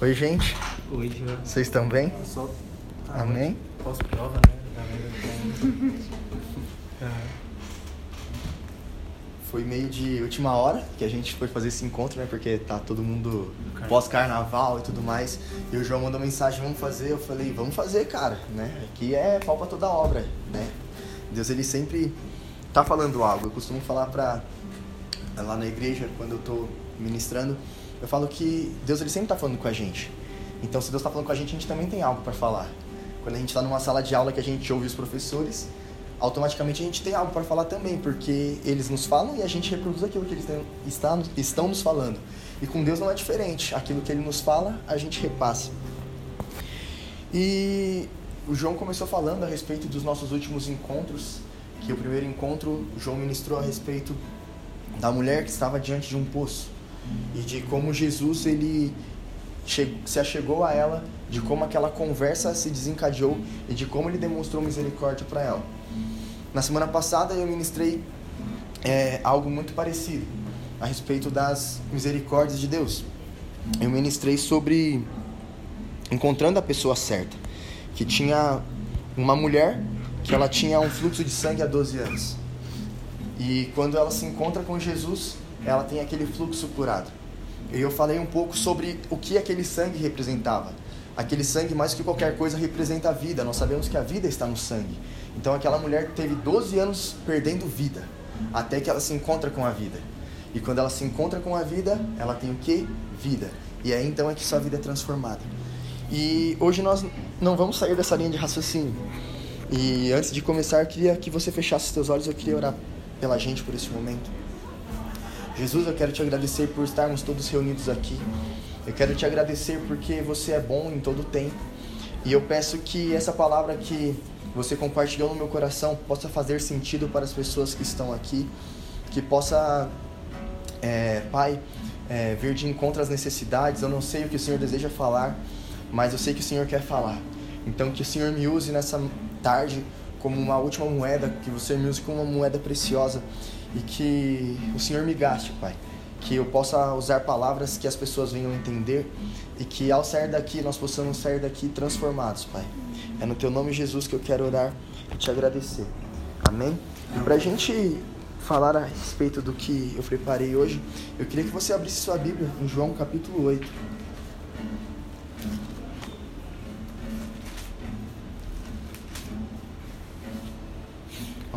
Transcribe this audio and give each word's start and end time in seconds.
Oi, 0.00 0.14
gente. 0.14 0.54
Oi, 0.92 1.08
Jean. 1.08 1.36
Vocês 1.42 1.66
estão 1.66 1.88
bem? 1.88 2.12
Só. 2.24 2.50
Amém? 3.08 3.56
Pós-prova, 3.82 4.34
né? 4.34 4.42
Tá- 7.00 7.10
Foi 9.50 9.64
meio 9.64 9.88
de 9.88 10.20
última 10.20 10.52
hora 10.52 10.86
que 10.98 11.04
a 11.04 11.08
gente 11.08 11.34
foi 11.34 11.48
fazer 11.48 11.68
esse 11.68 11.82
encontro, 11.82 12.20
né? 12.20 12.26
Porque 12.28 12.58
tá 12.58 12.78
todo 12.78 13.02
mundo 13.02 13.54
pós-carnaval 13.88 14.80
e 14.80 14.82
tudo 14.82 15.00
mais. 15.00 15.40
E 15.72 15.76
o 15.78 15.82
João 15.82 16.02
mandou 16.02 16.20
mensagem, 16.20 16.60
vamos 16.60 16.78
fazer. 16.78 17.12
Eu 17.12 17.18
falei, 17.18 17.50
vamos 17.50 17.74
fazer, 17.74 18.04
cara, 18.08 18.38
né? 18.54 18.86
Aqui 18.92 19.14
é 19.14 19.38
pau 19.38 19.56
pra 19.56 19.66
toda 19.66 19.88
obra, 19.88 20.26
né? 20.52 20.68
Deus, 21.32 21.48
ele 21.48 21.64
sempre 21.64 22.12
tá 22.74 22.84
falando 22.84 23.22
algo. 23.24 23.46
Eu 23.46 23.50
costumo 23.50 23.80
falar 23.80 24.06
pra... 24.06 24.42
Lá 25.38 25.56
na 25.56 25.64
igreja, 25.64 26.10
quando 26.18 26.32
eu 26.32 26.38
tô 26.40 26.68
ministrando, 27.00 27.56
eu 28.00 28.06
falo 28.06 28.28
que 28.28 28.74
Deus, 28.86 29.00
ele 29.00 29.10
sempre 29.10 29.28
tá 29.28 29.36
falando 29.36 29.58
com 29.58 29.68
a 29.68 29.72
gente. 29.72 30.10
Então, 30.62 30.80
se 30.80 30.90
Deus 30.90 31.02
tá 31.02 31.10
falando 31.10 31.26
com 31.26 31.32
a 31.32 31.34
gente, 31.34 31.48
a 31.48 31.52
gente 31.52 31.66
também 31.66 31.86
tem 31.86 32.02
algo 32.02 32.22
para 32.22 32.32
falar. 32.32 32.68
Quando 33.22 33.34
a 33.34 33.38
gente 33.38 33.52
tá 33.52 33.62
numa 33.62 33.80
sala 33.80 34.02
de 34.02 34.14
aula 34.14 34.32
que 34.32 34.40
a 34.40 34.42
gente 34.42 34.72
ouve 34.72 34.86
os 34.86 34.94
professores, 34.94 35.68
automaticamente 36.20 36.82
a 36.82 36.84
gente 36.84 37.02
tem 37.02 37.14
algo 37.14 37.32
para 37.32 37.42
falar 37.42 37.64
também, 37.64 37.98
porque 37.98 38.58
eles 38.64 38.88
nos 38.88 39.06
falam 39.06 39.36
e 39.36 39.42
a 39.42 39.46
gente 39.46 39.70
reproduz 39.70 40.02
aquilo 40.02 40.24
que 40.24 40.34
eles 40.34 40.44
têm, 40.44 40.62
está, 40.86 41.18
estão 41.36 41.68
nos 41.68 41.82
falando. 41.82 42.18
E 42.62 42.66
com 42.66 42.82
Deus 42.82 42.98
não 42.98 43.10
é 43.10 43.14
diferente. 43.14 43.74
Aquilo 43.74 44.00
que 44.00 44.10
ele 44.10 44.22
nos 44.22 44.40
fala, 44.40 44.80
a 44.86 44.96
gente 44.96 45.20
repassa. 45.20 45.70
E 47.32 48.08
o 48.48 48.54
João 48.54 48.74
começou 48.74 49.06
falando 49.06 49.44
a 49.44 49.46
respeito 49.46 49.86
dos 49.86 50.02
nossos 50.02 50.32
últimos 50.32 50.68
encontros, 50.68 51.38
que 51.82 51.92
o 51.92 51.96
primeiro 51.96 52.26
encontro, 52.26 52.86
o 52.96 52.98
João 52.98 53.16
ministrou 53.16 53.58
a 53.58 53.62
respeito 53.62 54.14
da 54.98 55.12
mulher 55.12 55.44
que 55.44 55.50
estava 55.50 55.78
diante 55.78 56.08
de 56.08 56.16
um 56.16 56.24
poço 56.24 56.77
e 57.34 57.40
de 57.40 57.62
como 57.62 57.92
Jesus 57.92 58.46
ele 58.46 58.92
se 60.06 60.18
achegou 60.18 60.64
a 60.64 60.72
ela, 60.72 61.04
de 61.28 61.40
como 61.40 61.64
aquela 61.64 61.90
conversa 61.90 62.54
se 62.54 62.70
desencadeou 62.70 63.36
e 63.68 63.74
de 63.74 63.84
como 63.84 64.08
ele 64.08 64.16
demonstrou 64.16 64.62
misericórdia 64.62 65.26
para 65.28 65.42
ela. 65.42 65.62
Na 66.54 66.62
semana 66.62 66.86
passada 66.86 67.34
eu 67.34 67.46
ministrei 67.46 68.02
é, 68.82 69.20
algo 69.22 69.50
muito 69.50 69.74
parecido 69.74 70.24
a 70.80 70.86
respeito 70.86 71.30
das 71.30 71.80
misericórdias 71.92 72.58
de 72.58 72.66
Deus. 72.66 73.04
Eu 73.80 73.90
ministrei 73.90 74.38
sobre 74.38 75.04
encontrando 76.10 76.58
a 76.58 76.62
pessoa 76.62 76.96
certa, 76.96 77.36
que 77.94 78.04
tinha 78.04 78.62
uma 79.16 79.36
mulher 79.36 79.82
que 80.24 80.34
ela 80.34 80.48
tinha 80.48 80.80
um 80.80 80.88
fluxo 80.88 81.22
de 81.22 81.30
sangue 81.30 81.62
há 81.62 81.66
12 81.66 81.98
anos. 81.98 82.36
E 83.38 83.70
quando 83.74 83.96
ela 83.96 84.10
se 84.10 84.24
encontra 84.24 84.62
com 84.62 84.78
Jesus, 84.78 85.36
ela 85.68 85.84
tem 85.84 86.00
aquele 86.00 86.26
fluxo 86.26 86.68
curado. 86.68 87.10
E 87.72 87.80
eu 87.80 87.90
falei 87.90 88.18
um 88.18 88.26
pouco 88.26 88.56
sobre 88.56 88.98
o 89.10 89.16
que 89.16 89.36
aquele 89.36 89.64
sangue 89.64 89.98
representava. 89.98 90.72
Aquele 91.16 91.44
sangue, 91.44 91.74
mais 91.74 91.94
que 91.94 92.02
qualquer 92.02 92.36
coisa, 92.36 92.56
representa 92.56 93.08
a 93.08 93.12
vida. 93.12 93.44
Nós 93.44 93.56
sabemos 93.56 93.88
que 93.88 93.96
a 93.96 94.02
vida 94.02 94.28
está 94.28 94.46
no 94.46 94.56
sangue. 94.56 94.96
Então 95.36 95.52
aquela 95.52 95.78
mulher 95.78 96.10
teve 96.14 96.34
12 96.34 96.78
anos 96.78 97.14
perdendo 97.26 97.66
vida, 97.66 98.02
até 98.52 98.80
que 98.80 98.88
ela 98.88 99.00
se 99.00 99.12
encontra 99.12 99.50
com 99.50 99.64
a 99.64 99.70
vida. 99.70 99.98
E 100.54 100.60
quando 100.60 100.78
ela 100.78 100.90
se 100.90 101.04
encontra 101.04 101.40
com 101.40 101.54
a 101.54 101.62
vida, 101.62 102.00
ela 102.18 102.34
tem 102.34 102.50
o 102.50 102.54
que? 102.54 102.88
Vida. 103.22 103.50
E 103.84 103.92
aí 103.92 104.06
então 104.06 104.30
é 104.30 104.34
que 104.34 104.44
sua 104.44 104.58
vida 104.58 104.76
é 104.76 104.80
transformada. 104.80 105.40
E 106.10 106.56
hoje 106.58 106.82
nós 106.82 107.04
não 107.40 107.56
vamos 107.56 107.78
sair 107.78 107.94
dessa 107.94 108.16
linha 108.16 108.30
de 108.30 108.36
raciocínio. 108.36 108.94
E 109.70 110.10
antes 110.12 110.32
de 110.32 110.40
começar, 110.40 110.80
eu 110.80 110.86
queria 110.86 111.14
que 111.16 111.30
você 111.30 111.52
fechasse 111.52 111.92
seus 111.92 112.08
olhos, 112.08 112.26
eu 112.26 112.32
queria 112.32 112.56
orar 112.56 112.74
pela 113.20 113.38
gente 113.38 113.62
por 113.62 113.74
esse 113.74 113.90
momento. 113.90 114.30
Jesus, 115.58 115.88
eu 115.88 115.94
quero 115.94 116.12
te 116.12 116.22
agradecer 116.22 116.68
por 116.68 116.84
estarmos 116.84 117.20
todos 117.20 117.48
reunidos 117.48 117.88
aqui. 117.88 118.16
Eu 118.86 118.92
quero 118.92 119.12
te 119.16 119.26
agradecer 119.26 119.80
porque 119.88 120.22
você 120.22 120.52
é 120.52 120.60
bom 120.60 120.88
em 120.94 121.00
todo 121.00 121.24
tempo. 121.24 121.56
E 122.24 122.32
eu 122.32 122.40
peço 122.42 122.78
que 122.78 123.12
essa 123.12 123.32
palavra 123.32 123.76
que 123.76 124.16
você 124.54 124.76
compartilhou 124.76 125.30
no 125.30 125.34
meu 125.34 125.48
coração 125.48 125.98
possa 126.06 126.28
fazer 126.28 126.60
sentido 126.60 127.08
para 127.08 127.24
as 127.24 127.32
pessoas 127.32 127.74
que 127.74 127.82
estão 127.82 128.12
aqui. 128.12 128.48
Que 129.10 129.20
possa, 129.20 129.88
é, 130.80 131.22
Pai, 131.32 131.58
é, 132.08 132.36
vir 132.36 132.54
de 132.54 132.68
encontro 132.68 133.02
às 133.02 133.08
necessidades. 133.08 133.82
Eu 133.82 133.88
não 133.88 134.00
sei 134.00 134.26
o 134.26 134.28
que 134.28 134.36
o 134.36 134.38
Senhor 134.38 134.60
deseja 134.60 134.88
falar, 134.88 135.36
mas 135.90 136.12
eu 136.12 136.20
sei 136.20 136.34
que 136.34 136.40
o 136.40 136.44
Senhor 136.44 136.66
quer 136.66 136.82
falar. 136.82 137.20
Então, 137.66 137.90
que 137.90 138.02
o 138.02 138.04
Senhor 138.04 138.30
me 138.30 138.46
use 138.46 138.70
nessa 138.70 139.02
tarde 139.42 139.84
como 140.20 140.40
uma 140.40 140.58
última 140.58 140.86
moeda, 140.86 141.28
que 141.42 141.50
você 141.50 141.76
me 141.76 141.88
use 141.88 142.00
como 142.00 142.22
uma 142.22 142.30
moeda 142.30 142.58
preciosa 142.58 143.22
e 143.74 143.80
que 143.80 144.56
o 144.74 144.78
Senhor 144.78 145.04
me 145.04 145.14
gaste, 145.14 145.52
Pai. 145.60 145.74
Que 146.20 146.34
eu 146.34 146.46
possa 146.46 146.94
usar 146.94 147.20
palavras 147.20 147.78
que 147.78 147.86
as 147.86 147.94
pessoas 147.94 148.32
venham 148.32 148.52
entender 148.52 149.10
e 149.58 149.64
que 149.64 149.92
ao 149.92 150.02
sair 150.02 150.28
daqui 150.28 150.60
nós 150.62 150.76
possamos 150.76 151.16
sair 151.16 151.40
daqui 151.40 151.68
transformados, 151.68 152.44
Pai. 152.44 152.64
É 153.20 153.26
no 153.26 153.34
Teu 153.34 153.50
nome, 153.50 153.72
Jesus, 153.72 154.06
que 154.06 154.14
eu 154.14 154.20
quero 154.20 154.44
orar 154.44 154.72
e 155.12 155.16
te 155.16 155.30
agradecer. 155.30 155.86
Amém? 156.46 156.78
E 157.16 157.20
para 157.20 157.34
a 157.34 157.38
gente 157.38 157.98
falar 158.40 158.76
a 158.76 158.84
respeito 158.84 159.42
do 159.42 159.52
que 159.52 159.94
eu 159.96 160.02
preparei 160.02 160.56
hoje, 160.56 160.80
eu 161.18 161.26
queria 161.26 161.44
que 161.44 161.50
você 161.50 161.72
abrisse 161.72 162.00
sua 162.00 162.16
Bíblia 162.16 162.48
em 162.62 162.68
João 162.68 162.92
capítulo 162.92 163.44
8. 163.44 163.97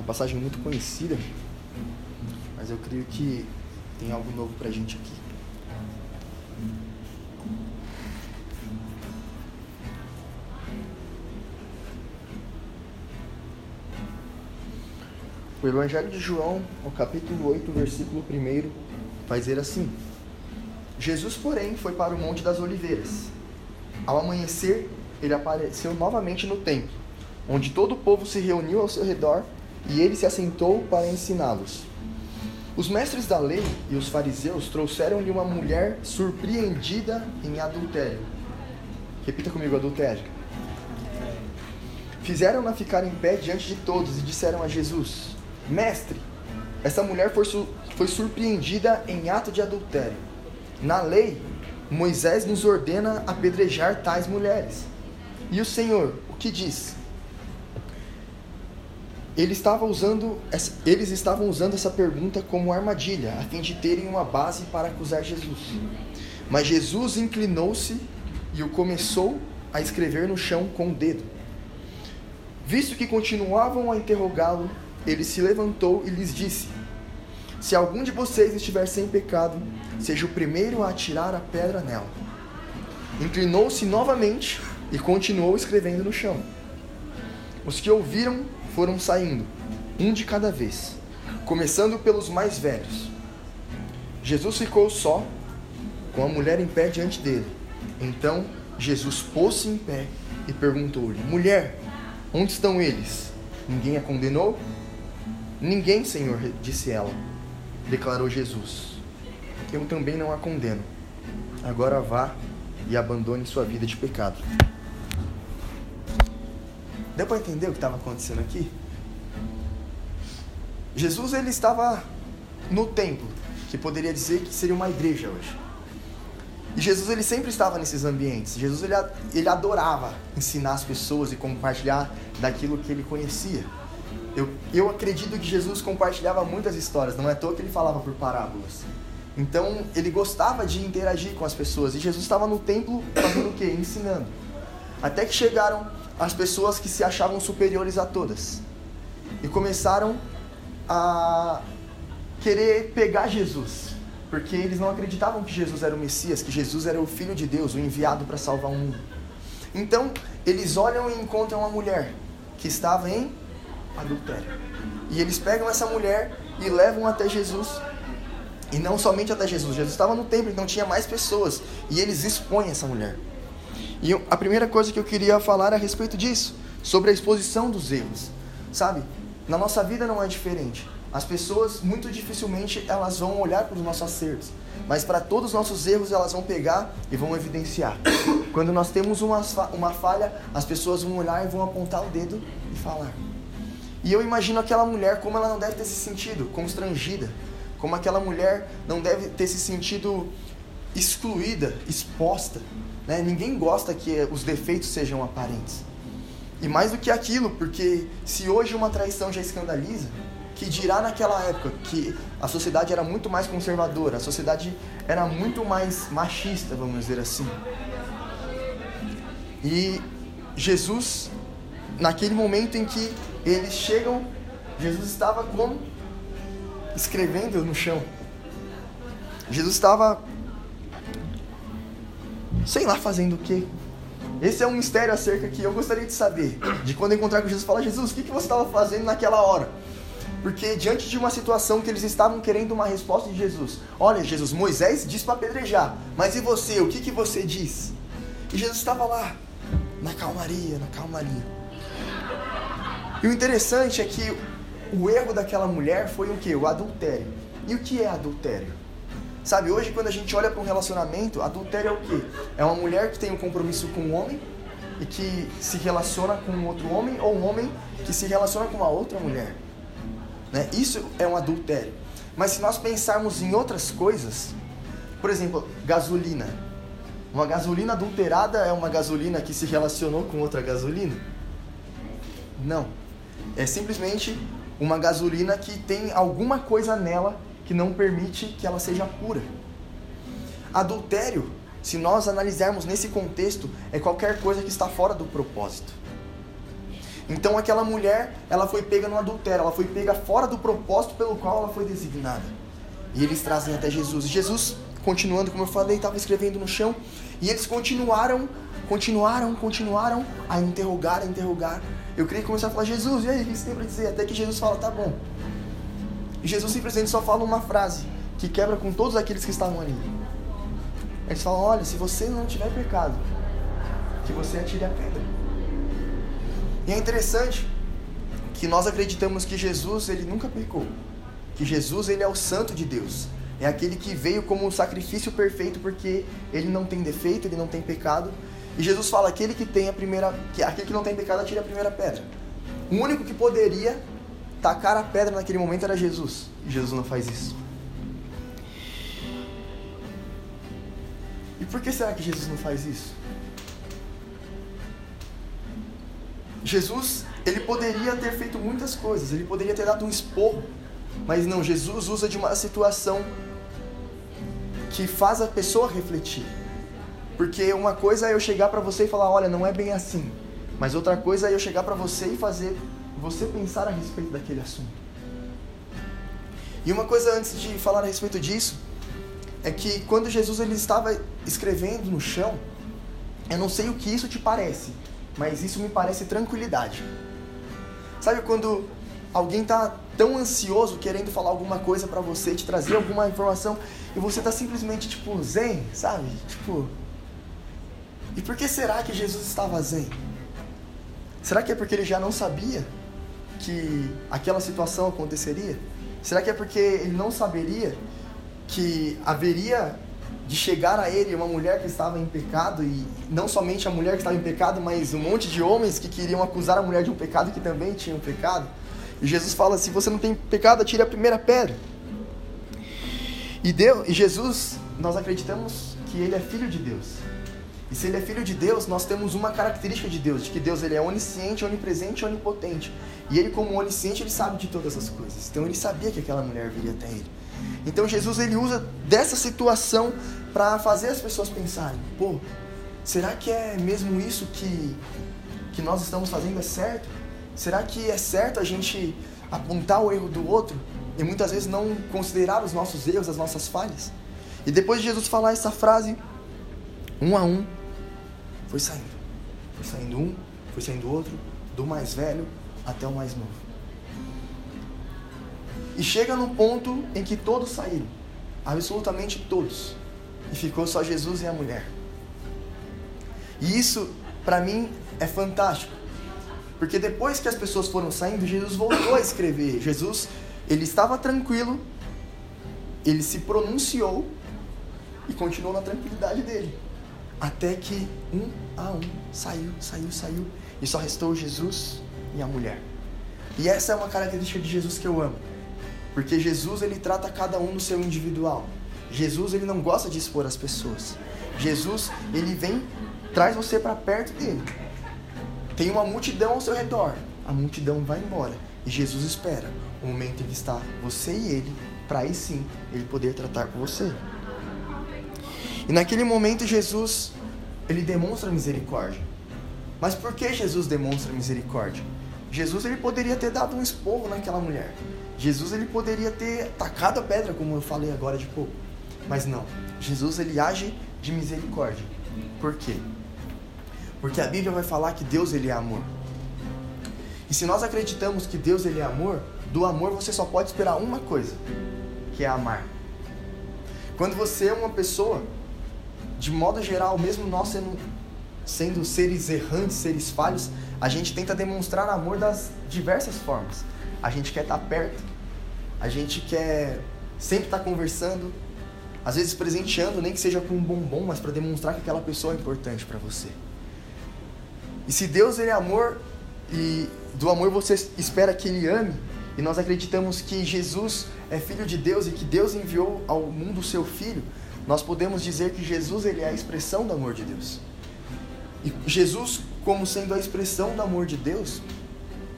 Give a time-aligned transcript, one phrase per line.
[0.02, 1.16] Uma passagem muito conhecida,
[2.58, 3.46] mas eu creio que
[4.00, 5.12] tem algo novo pra gente aqui.
[15.62, 18.72] O Evangelho de João, no capítulo 8, versículo 1,
[19.28, 19.88] vai dizer assim:
[20.98, 23.28] Jesus, porém, foi para o Monte das Oliveiras.
[24.08, 24.90] Ao amanhecer,
[25.22, 26.90] ele apareceu novamente no templo,
[27.48, 29.44] onde todo o povo se reuniu ao seu redor
[29.90, 31.84] e ele se assentou para ensiná-los.
[32.76, 38.20] Os mestres da lei e os fariseus trouxeram-lhe uma mulher surpreendida em adultério.
[39.26, 40.24] Repita comigo: adultério.
[42.24, 45.36] Fizeram-na ficar em pé diante de todos e disseram a Jesus:
[45.68, 46.20] Mestre,
[46.84, 47.46] essa mulher foi,
[47.96, 50.18] foi surpreendida em ato de adultério.
[50.82, 51.42] Na lei,
[51.90, 54.86] Moisés nos ordena apedrejar tais mulheres.
[55.52, 56.96] E o Senhor, o que diz?
[59.38, 60.38] Ele estava usando
[60.86, 65.24] eles estavam usando essa pergunta como armadilha, a fim de terem uma base para acusar
[65.24, 65.60] Jesus.
[66.50, 67.98] Mas Jesus inclinou-se
[68.54, 69.40] e o começou
[69.74, 71.24] a escrever no chão com o dedo.
[72.66, 74.70] Visto que continuavam a interrogá-lo,
[75.08, 76.68] ele se levantou e lhes disse:
[77.60, 79.62] Se algum de vocês estiver sem pecado,
[80.00, 82.08] seja o primeiro a atirar a pedra nela.
[83.20, 84.60] Inclinou-se novamente
[84.92, 86.38] e continuou escrevendo no chão.
[87.66, 88.46] Os que ouviram
[88.76, 89.46] foram saindo,
[90.00, 90.96] um de cada vez,
[91.46, 93.10] começando pelos mais velhos.
[94.24, 95.26] Jesus ficou só,
[96.14, 97.46] com a mulher em pé diante dele.
[98.00, 98.46] Então
[98.78, 100.06] Jesus pôs-se em pé
[100.48, 101.78] e perguntou-lhe: Mulher,
[102.34, 103.32] onde estão eles?
[103.68, 104.58] Ninguém a condenou?
[105.60, 107.12] Ninguém, Senhor, disse ela.
[107.90, 108.94] Declarou Jesus:
[109.72, 110.82] Eu também não a condeno.
[111.64, 112.36] Agora vá
[112.90, 114.38] e abandone sua vida de pecado.
[117.22, 118.68] Deu para entender o que estava acontecendo aqui?
[120.96, 122.04] Jesus ele estava
[122.72, 123.28] no templo,
[123.70, 125.56] que poderia dizer que seria uma igreja hoje.
[126.76, 128.58] E Jesus ele sempre estava nesses ambientes.
[128.58, 128.96] Jesus ele,
[129.36, 133.64] ele adorava ensinar as pessoas e compartilhar daquilo que ele conhecia.
[134.36, 138.00] Eu, eu acredito que Jesus compartilhava muitas histórias, não é à toa que ele falava
[138.00, 138.80] por parábolas.
[139.38, 141.94] Então ele gostava de interagir com as pessoas.
[141.94, 143.66] E Jesus estava no templo fazendo o quê?
[143.80, 144.26] Ensinando.
[145.04, 148.62] Até que chegaram as pessoas que se achavam superiores a todas.
[149.42, 150.16] E começaram
[150.88, 151.62] a
[152.42, 153.96] querer pegar Jesus.
[154.30, 157.48] Porque eles não acreditavam que Jesus era o Messias, que Jesus era o Filho de
[157.48, 159.00] Deus, o enviado para salvar o mundo.
[159.74, 160.12] Então,
[160.46, 162.14] eles olham e encontram uma mulher
[162.60, 163.34] que estava em
[163.98, 164.46] adultério.
[165.10, 167.68] E eles pegam essa mulher e levam até Jesus.
[168.72, 171.64] E não somente até Jesus, Jesus estava no templo, então tinha mais pessoas.
[171.90, 173.18] E eles expõem essa mulher.
[174.02, 177.70] E a primeira coisa que eu queria falar é a respeito disso, sobre a exposição
[177.70, 178.30] dos erros.
[178.72, 179.04] Sabe?
[179.48, 180.90] Na nossa vida não é diferente.
[181.14, 184.50] As pessoas muito dificilmente elas vão olhar para os nossos acertos,
[184.88, 187.98] mas para todos os nossos erros elas vão pegar e vão evidenciar.
[188.54, 189.42] Quando nós temos uma,
[189.74, 193.12] uma falha, as pessoas vão olhar e vão apontar o dedo e falar.
[194.04, 197.30] E eu imagino aquela mulher como ela não deve ter se sentido constrangida,
[197.78, 200.30] como aquela mulher não deve ter se sentido
[200.96, 202.62] excluída, exposta.
[203.08, 203.22] Né?
[203.22, 205.84] Ninguém gosta que os defeitos sejam aparentes.
[206.62, 210.08] E mais do que aquilo, porque se hoje uma traição já escandaliza,
[210.56, 214.72] que dirá naquela época que a sociedade era muito mais conservadora, a sociedade
[215.08, 217.48] era muito mais machista, vamos dizer assim.
[219.64, 220.00] E
[220.56, 221.32] Jesus,
[222.00, 223.12] naquele momento em que
[223.44, 224.24] eles chegam,
[224.80, 225.80] Jesus estava como?
[226.96, 228.02] Escrevendo no chão.
[229.50, 230.22] Jesus estava,
[232.66, 233.64] sei lá, fazendo o quê?
[234.42, 236.58] Esse é um mistério acerca que eu gostaria de saber.
[236.84, 239.70] De quando encontrar com Jesus, falar: Jesus, o que, que você estava fazendo naquela hora?
[240.42, 243.78] Porque diante de uma situação que eles estavam querendo uma resposta de Jesus.
[244.00, 245.96] Olha, Jesus, Moisés diz para apedrejar.
[246.18, 246.82] Mas e você?
[246.82, 247.94] O que, que você diz?
[248.52, 249.36] E Jesus estava lá,
[250.02, 251.46] na calmaria, na calmaria.
[253.22, 254.36] E o interessante é que
[254.92, 256.56] o erro daquela mulher foi o que?
[256.56, 257.28] O adultério.
[257.68, 258.74] E o que é adultério?
[259.44, 262.26] Sabe, hoje quando a gente olha para um relacionamento, adultério é o que?
[262.58, 264.40] É uma mulher que tem um compromisso com um homem
[265.00, 267.72] e que se relaciona com um outro homem, ou um homem
[268.06, 269.56] que se relaciona com uma outra mulher.
[270.54, 270.70] Né?
[270.74, 271.92] Isso é um adultério.
[272.38, 274.54] Mas se nós pensarmos em outras coisas,
[275.20, 276.48] por exemplo, gasolina.
[277.34, 281.16] Uma gasolina adulterada é uma gasolina que se relacionou com outra gasolina?
[282.64, 282.86] Não.
[283.58, 284.38] É simplesmente
[284.80, 287.38] uma gasolina que tem alguma coisa nela
[287.72, 289.42] que não permite que ela seja pura.
[290.74, 291.50] Adultério,
[291.82, 295.94] se nós analisarmos nesse contexto, é qualquer coisa que está fora do propósito.
[297.30, 301.38] Então aquela mulher, ela foi pega no adultério, ela foi pega fora do propósito pelo
[301.38, 302.44] qual ela foi designada.
[303.16, 304.28] E eles trazem até Jesus.
[304.28, 304.76] Jesus,
[305.06, 306.94] continuando, como eu falei, estava escrevendo no chão,
[307.42, 308.50] e eles continuaram,
[308.90, 311.82] continuaram, continuaram a interrogar, a interrogar,
[312.18, 314.08] eu queria começar a falar, Jesus, e aí, o que você tem para dizer?
[314.08, 315.14] Até que Jesus fala, tá bom.
[316.44, 318.06] E Jesus simplesmente só fala uma frase
[318.38, 319.96] que quebra com todos aqueles que estavam ali.
[321.28, 323.14] Eles falam, olha, se você não tiver pecado,
[324.26, 325.22] que você atire a pedra.
[326.88, 327.68] E é interessante
[328.56, 330.86] que nós acreditamos que Jesus, ele nunca pecou.
[331.56, 333.28] Que Jesus, ele é o santo de Deus.
[333.60, 337.68] É aquele que veio como um sacrifício perfeito porque ele não tem defeito, ele não
[337.68, 338.32] tem pecado
[338.78, 341.60] e Jesus fala: aquele que tem a primeira, que aquele que não tem pecado atire
[341.60, 342.24] a primeira pedra.
[342.92, 344.02] O único que poderia
[344.62, 346.48] tacar a pedra naquele momento era Jesus.
[346.68, 347.56] Jesus não faz isso.
[351.60, 353.14] E por que será que Jesus não faz isso?
[356.64, 360.64] Jesus, ele poderia ter feito muitas coisas, ele poderia ter dado um esporro,
[361.26, 363.24] mas não, Jesus usa de uma situação
[364.92, 366.46] que faz a pessoa refletir.
[367.36, 370.32] Porque uma coisa é eu chegar para você e falar, olha, não é bem assim.
[370.80, 372.78] Mas outra coisa é eu chegar para você e fazer
[373.20, 375.02] você pensar a respeito daquele assunto.
[376.86, 378.76] E uma coisa antes de falar a respeito disso
[379.64, 381.16] é que quando Jesus ele estava
[381.46, 382.58] escrevendo no chão,
[383.50, 384.92] eu não sei o que isso te parece,
[385.38, 387.04] mas isso me parece tranquilidade.
[388.20, 388.90] Sabe quando
[389.34, 393.78] alguém está tão ansioso querendo falar alguma coisa para você, te trazer alguma informação
[394.16, 396.30] e você está simplesmente tipo zen, sabe?
[396.48, 396.88] Tipo,
[398.36, 400.10] e por que será que Jesus estava zen?
[401.44, 402.86] Será que é porque ele já não sabia
[403.62, 405.78] que aquela situação aconteceria?
[406.22, 407.96] Será que é porque ele não saberia
[408.68, 409.96] que haveria
[410.48, 414.12] de chegar a ele uma mulher que estava em pecado e não somente a mulher
[414.12, 417.10] que estava em pecado, mas um monte de homens que queriam acusar a mulher de
[417.10, 418.68] um pecado que também tinham pecado?
[419.22, 421.76] E Jesus fala: se você não tem pecado, atire a primeira pedra.
[423.64, 427.06] E Deus, e Jesus, nós acreditamos que ele é filho de Deus.
[427.92, 430.60] E se ele é filho de Deus, nós temos uma característica de Deus, de que
[430.62, 432.92] Deus ele é onisciente, onipresente onipotente.
[433.30, 435.50] E ele como onisciente, ele sabe de todas as coisas.
[435.50, 437.30] Então ele sabia que aquela mulher viria até ele.
[437.86, 440.14] Então Jesus ele usa dessa situação
[440.54, 442.40] para fazer as pessoas pensarem, pô,
[443.04, 444.96] será que é mesmo isso que
[445.74, 447.08] que nós estamos fazendo é certo?
[447.56, 449.16] Será que é certo a gente
[449.50, 450.76] apontar o erro do outro
[451.18, 454.12] e muitas vezes não considerar os nossos erros, as nossas falhas?
[454.66, 456.18] E depois de Jesus falar essa frase,
[457.22, 457.66] um a um,
[458.72, 459.22] foi saindo.
[459.76, 460.36] Foi saindo um,
[460.74, 461.34] foi saindo outro,
[461.76, 462.48] do mais velho
[462.86, 463.52] até o mais novo.
[465.98, 468.08] E chega no ponto em que todos saíram,
[468.66, 469.94] absolutamente todos.
[470.54, 471.86] E ficou só Jesus e a mulher.
[473.60, 474.10] E isso,
[474.46, 475.92] para mim, é fantástico.
[476.80, 479.82] Porque depois que as pessoas foram saindo, Jesus voltou a escrever.
[479.82, 480.30] Jesus,
[480.70, 481.80] ele estava tranquilo,
[483.06, 484.26] ele se pronunciou
[485.28, 486.74] e continuou na tranquilidade dele.
[487.42, 489.02] Até que um a um
[489.34, 490.46] saiu, saiu, saiu.
[490.80, 492.00] E só restou Jesus
[492.38, 492.80] e a mulher.
[493.58, 495.36] E essa é uma característica de Jesus que eu amo.
[496.14, 498.68] Porque Jesus ele trata cada um no seu individual.
[499.12, 501.18] Jesus ele não gosta de expor as pessoas.
[501.58, 502.84] Jesus ele vem,
[503.34, 504.62] traz você para perto dele.
[505.76, 507.16] Tem uma multidão ao seu redor.
[507.48, 508.54] A multidão vai embora.
[508.86, 509.70] E Jesus espera
[510.02, 511.76] o momento em que está você e ele,
[512.08, 514.12] para aí sim ele poder tratar com você.
[515.92, 517.34] E naquele momento Jesus,
[517.90, 519.22] ele demonstra misericórdia.
[520.00, 522.02] Mas por que Jesus demonstra misericórdia?
[522.50, 524.96] Jesus ele poderia ter dado um esporro naquela mulher.
[525.38, 528.72] Jesus ele poderia ter tacado a pedra, como eu falei agora de pouco.
[529.28, 529.66] Mas não.
[530.00, 532.06] Jesus ele age de misericórdia.
[532.62, 532.96] Por quê?
[534.22, 536.04] Porque a Bíblia vai falar que Deus ele é amor.
[537.50, 539.42] E se nós acreditamos que Deus ele é amor,
[539.74, 541.54] do amor você só pode esperar uma coisa,
[542.38, 542.82] que é amar.
[544.16, 545.44] Quando você é uma pessoa
[546.42, 547.96] de modo geral, mesmo nós sendo,
[548.66, 553.86] sendo seres errantes, seres falhos, a gente tenta demonstrar amor das diversas formas.
[554.24, 555.22] A gente quer estar perto,
[556.00, 557.00] a gente quer
[557.38, 558.52] sempre estar conversando,
[559.24, 562.56] às vezes presenteando, nem que seja com um bombom, mas para demonstrar que aquela pessoa
[562.56, 563.50] é importante para você.
[565.08, 566.20] E se Deus ele é amor
[566.74, 569.14] e do amor você espera que ele ame,
[569.60, 573.82] e nós acreditamos que Jesus é filho de Deus e que Deus enviou ao mundo
[573.82, 574.42] o seu filho,
[574.92, 577.80] nós podemos dizer que Jesus ele é a expressão do amor de Deus.
[578.84, 581.82] E Jesus, como sendo a expressão do amor de Deus,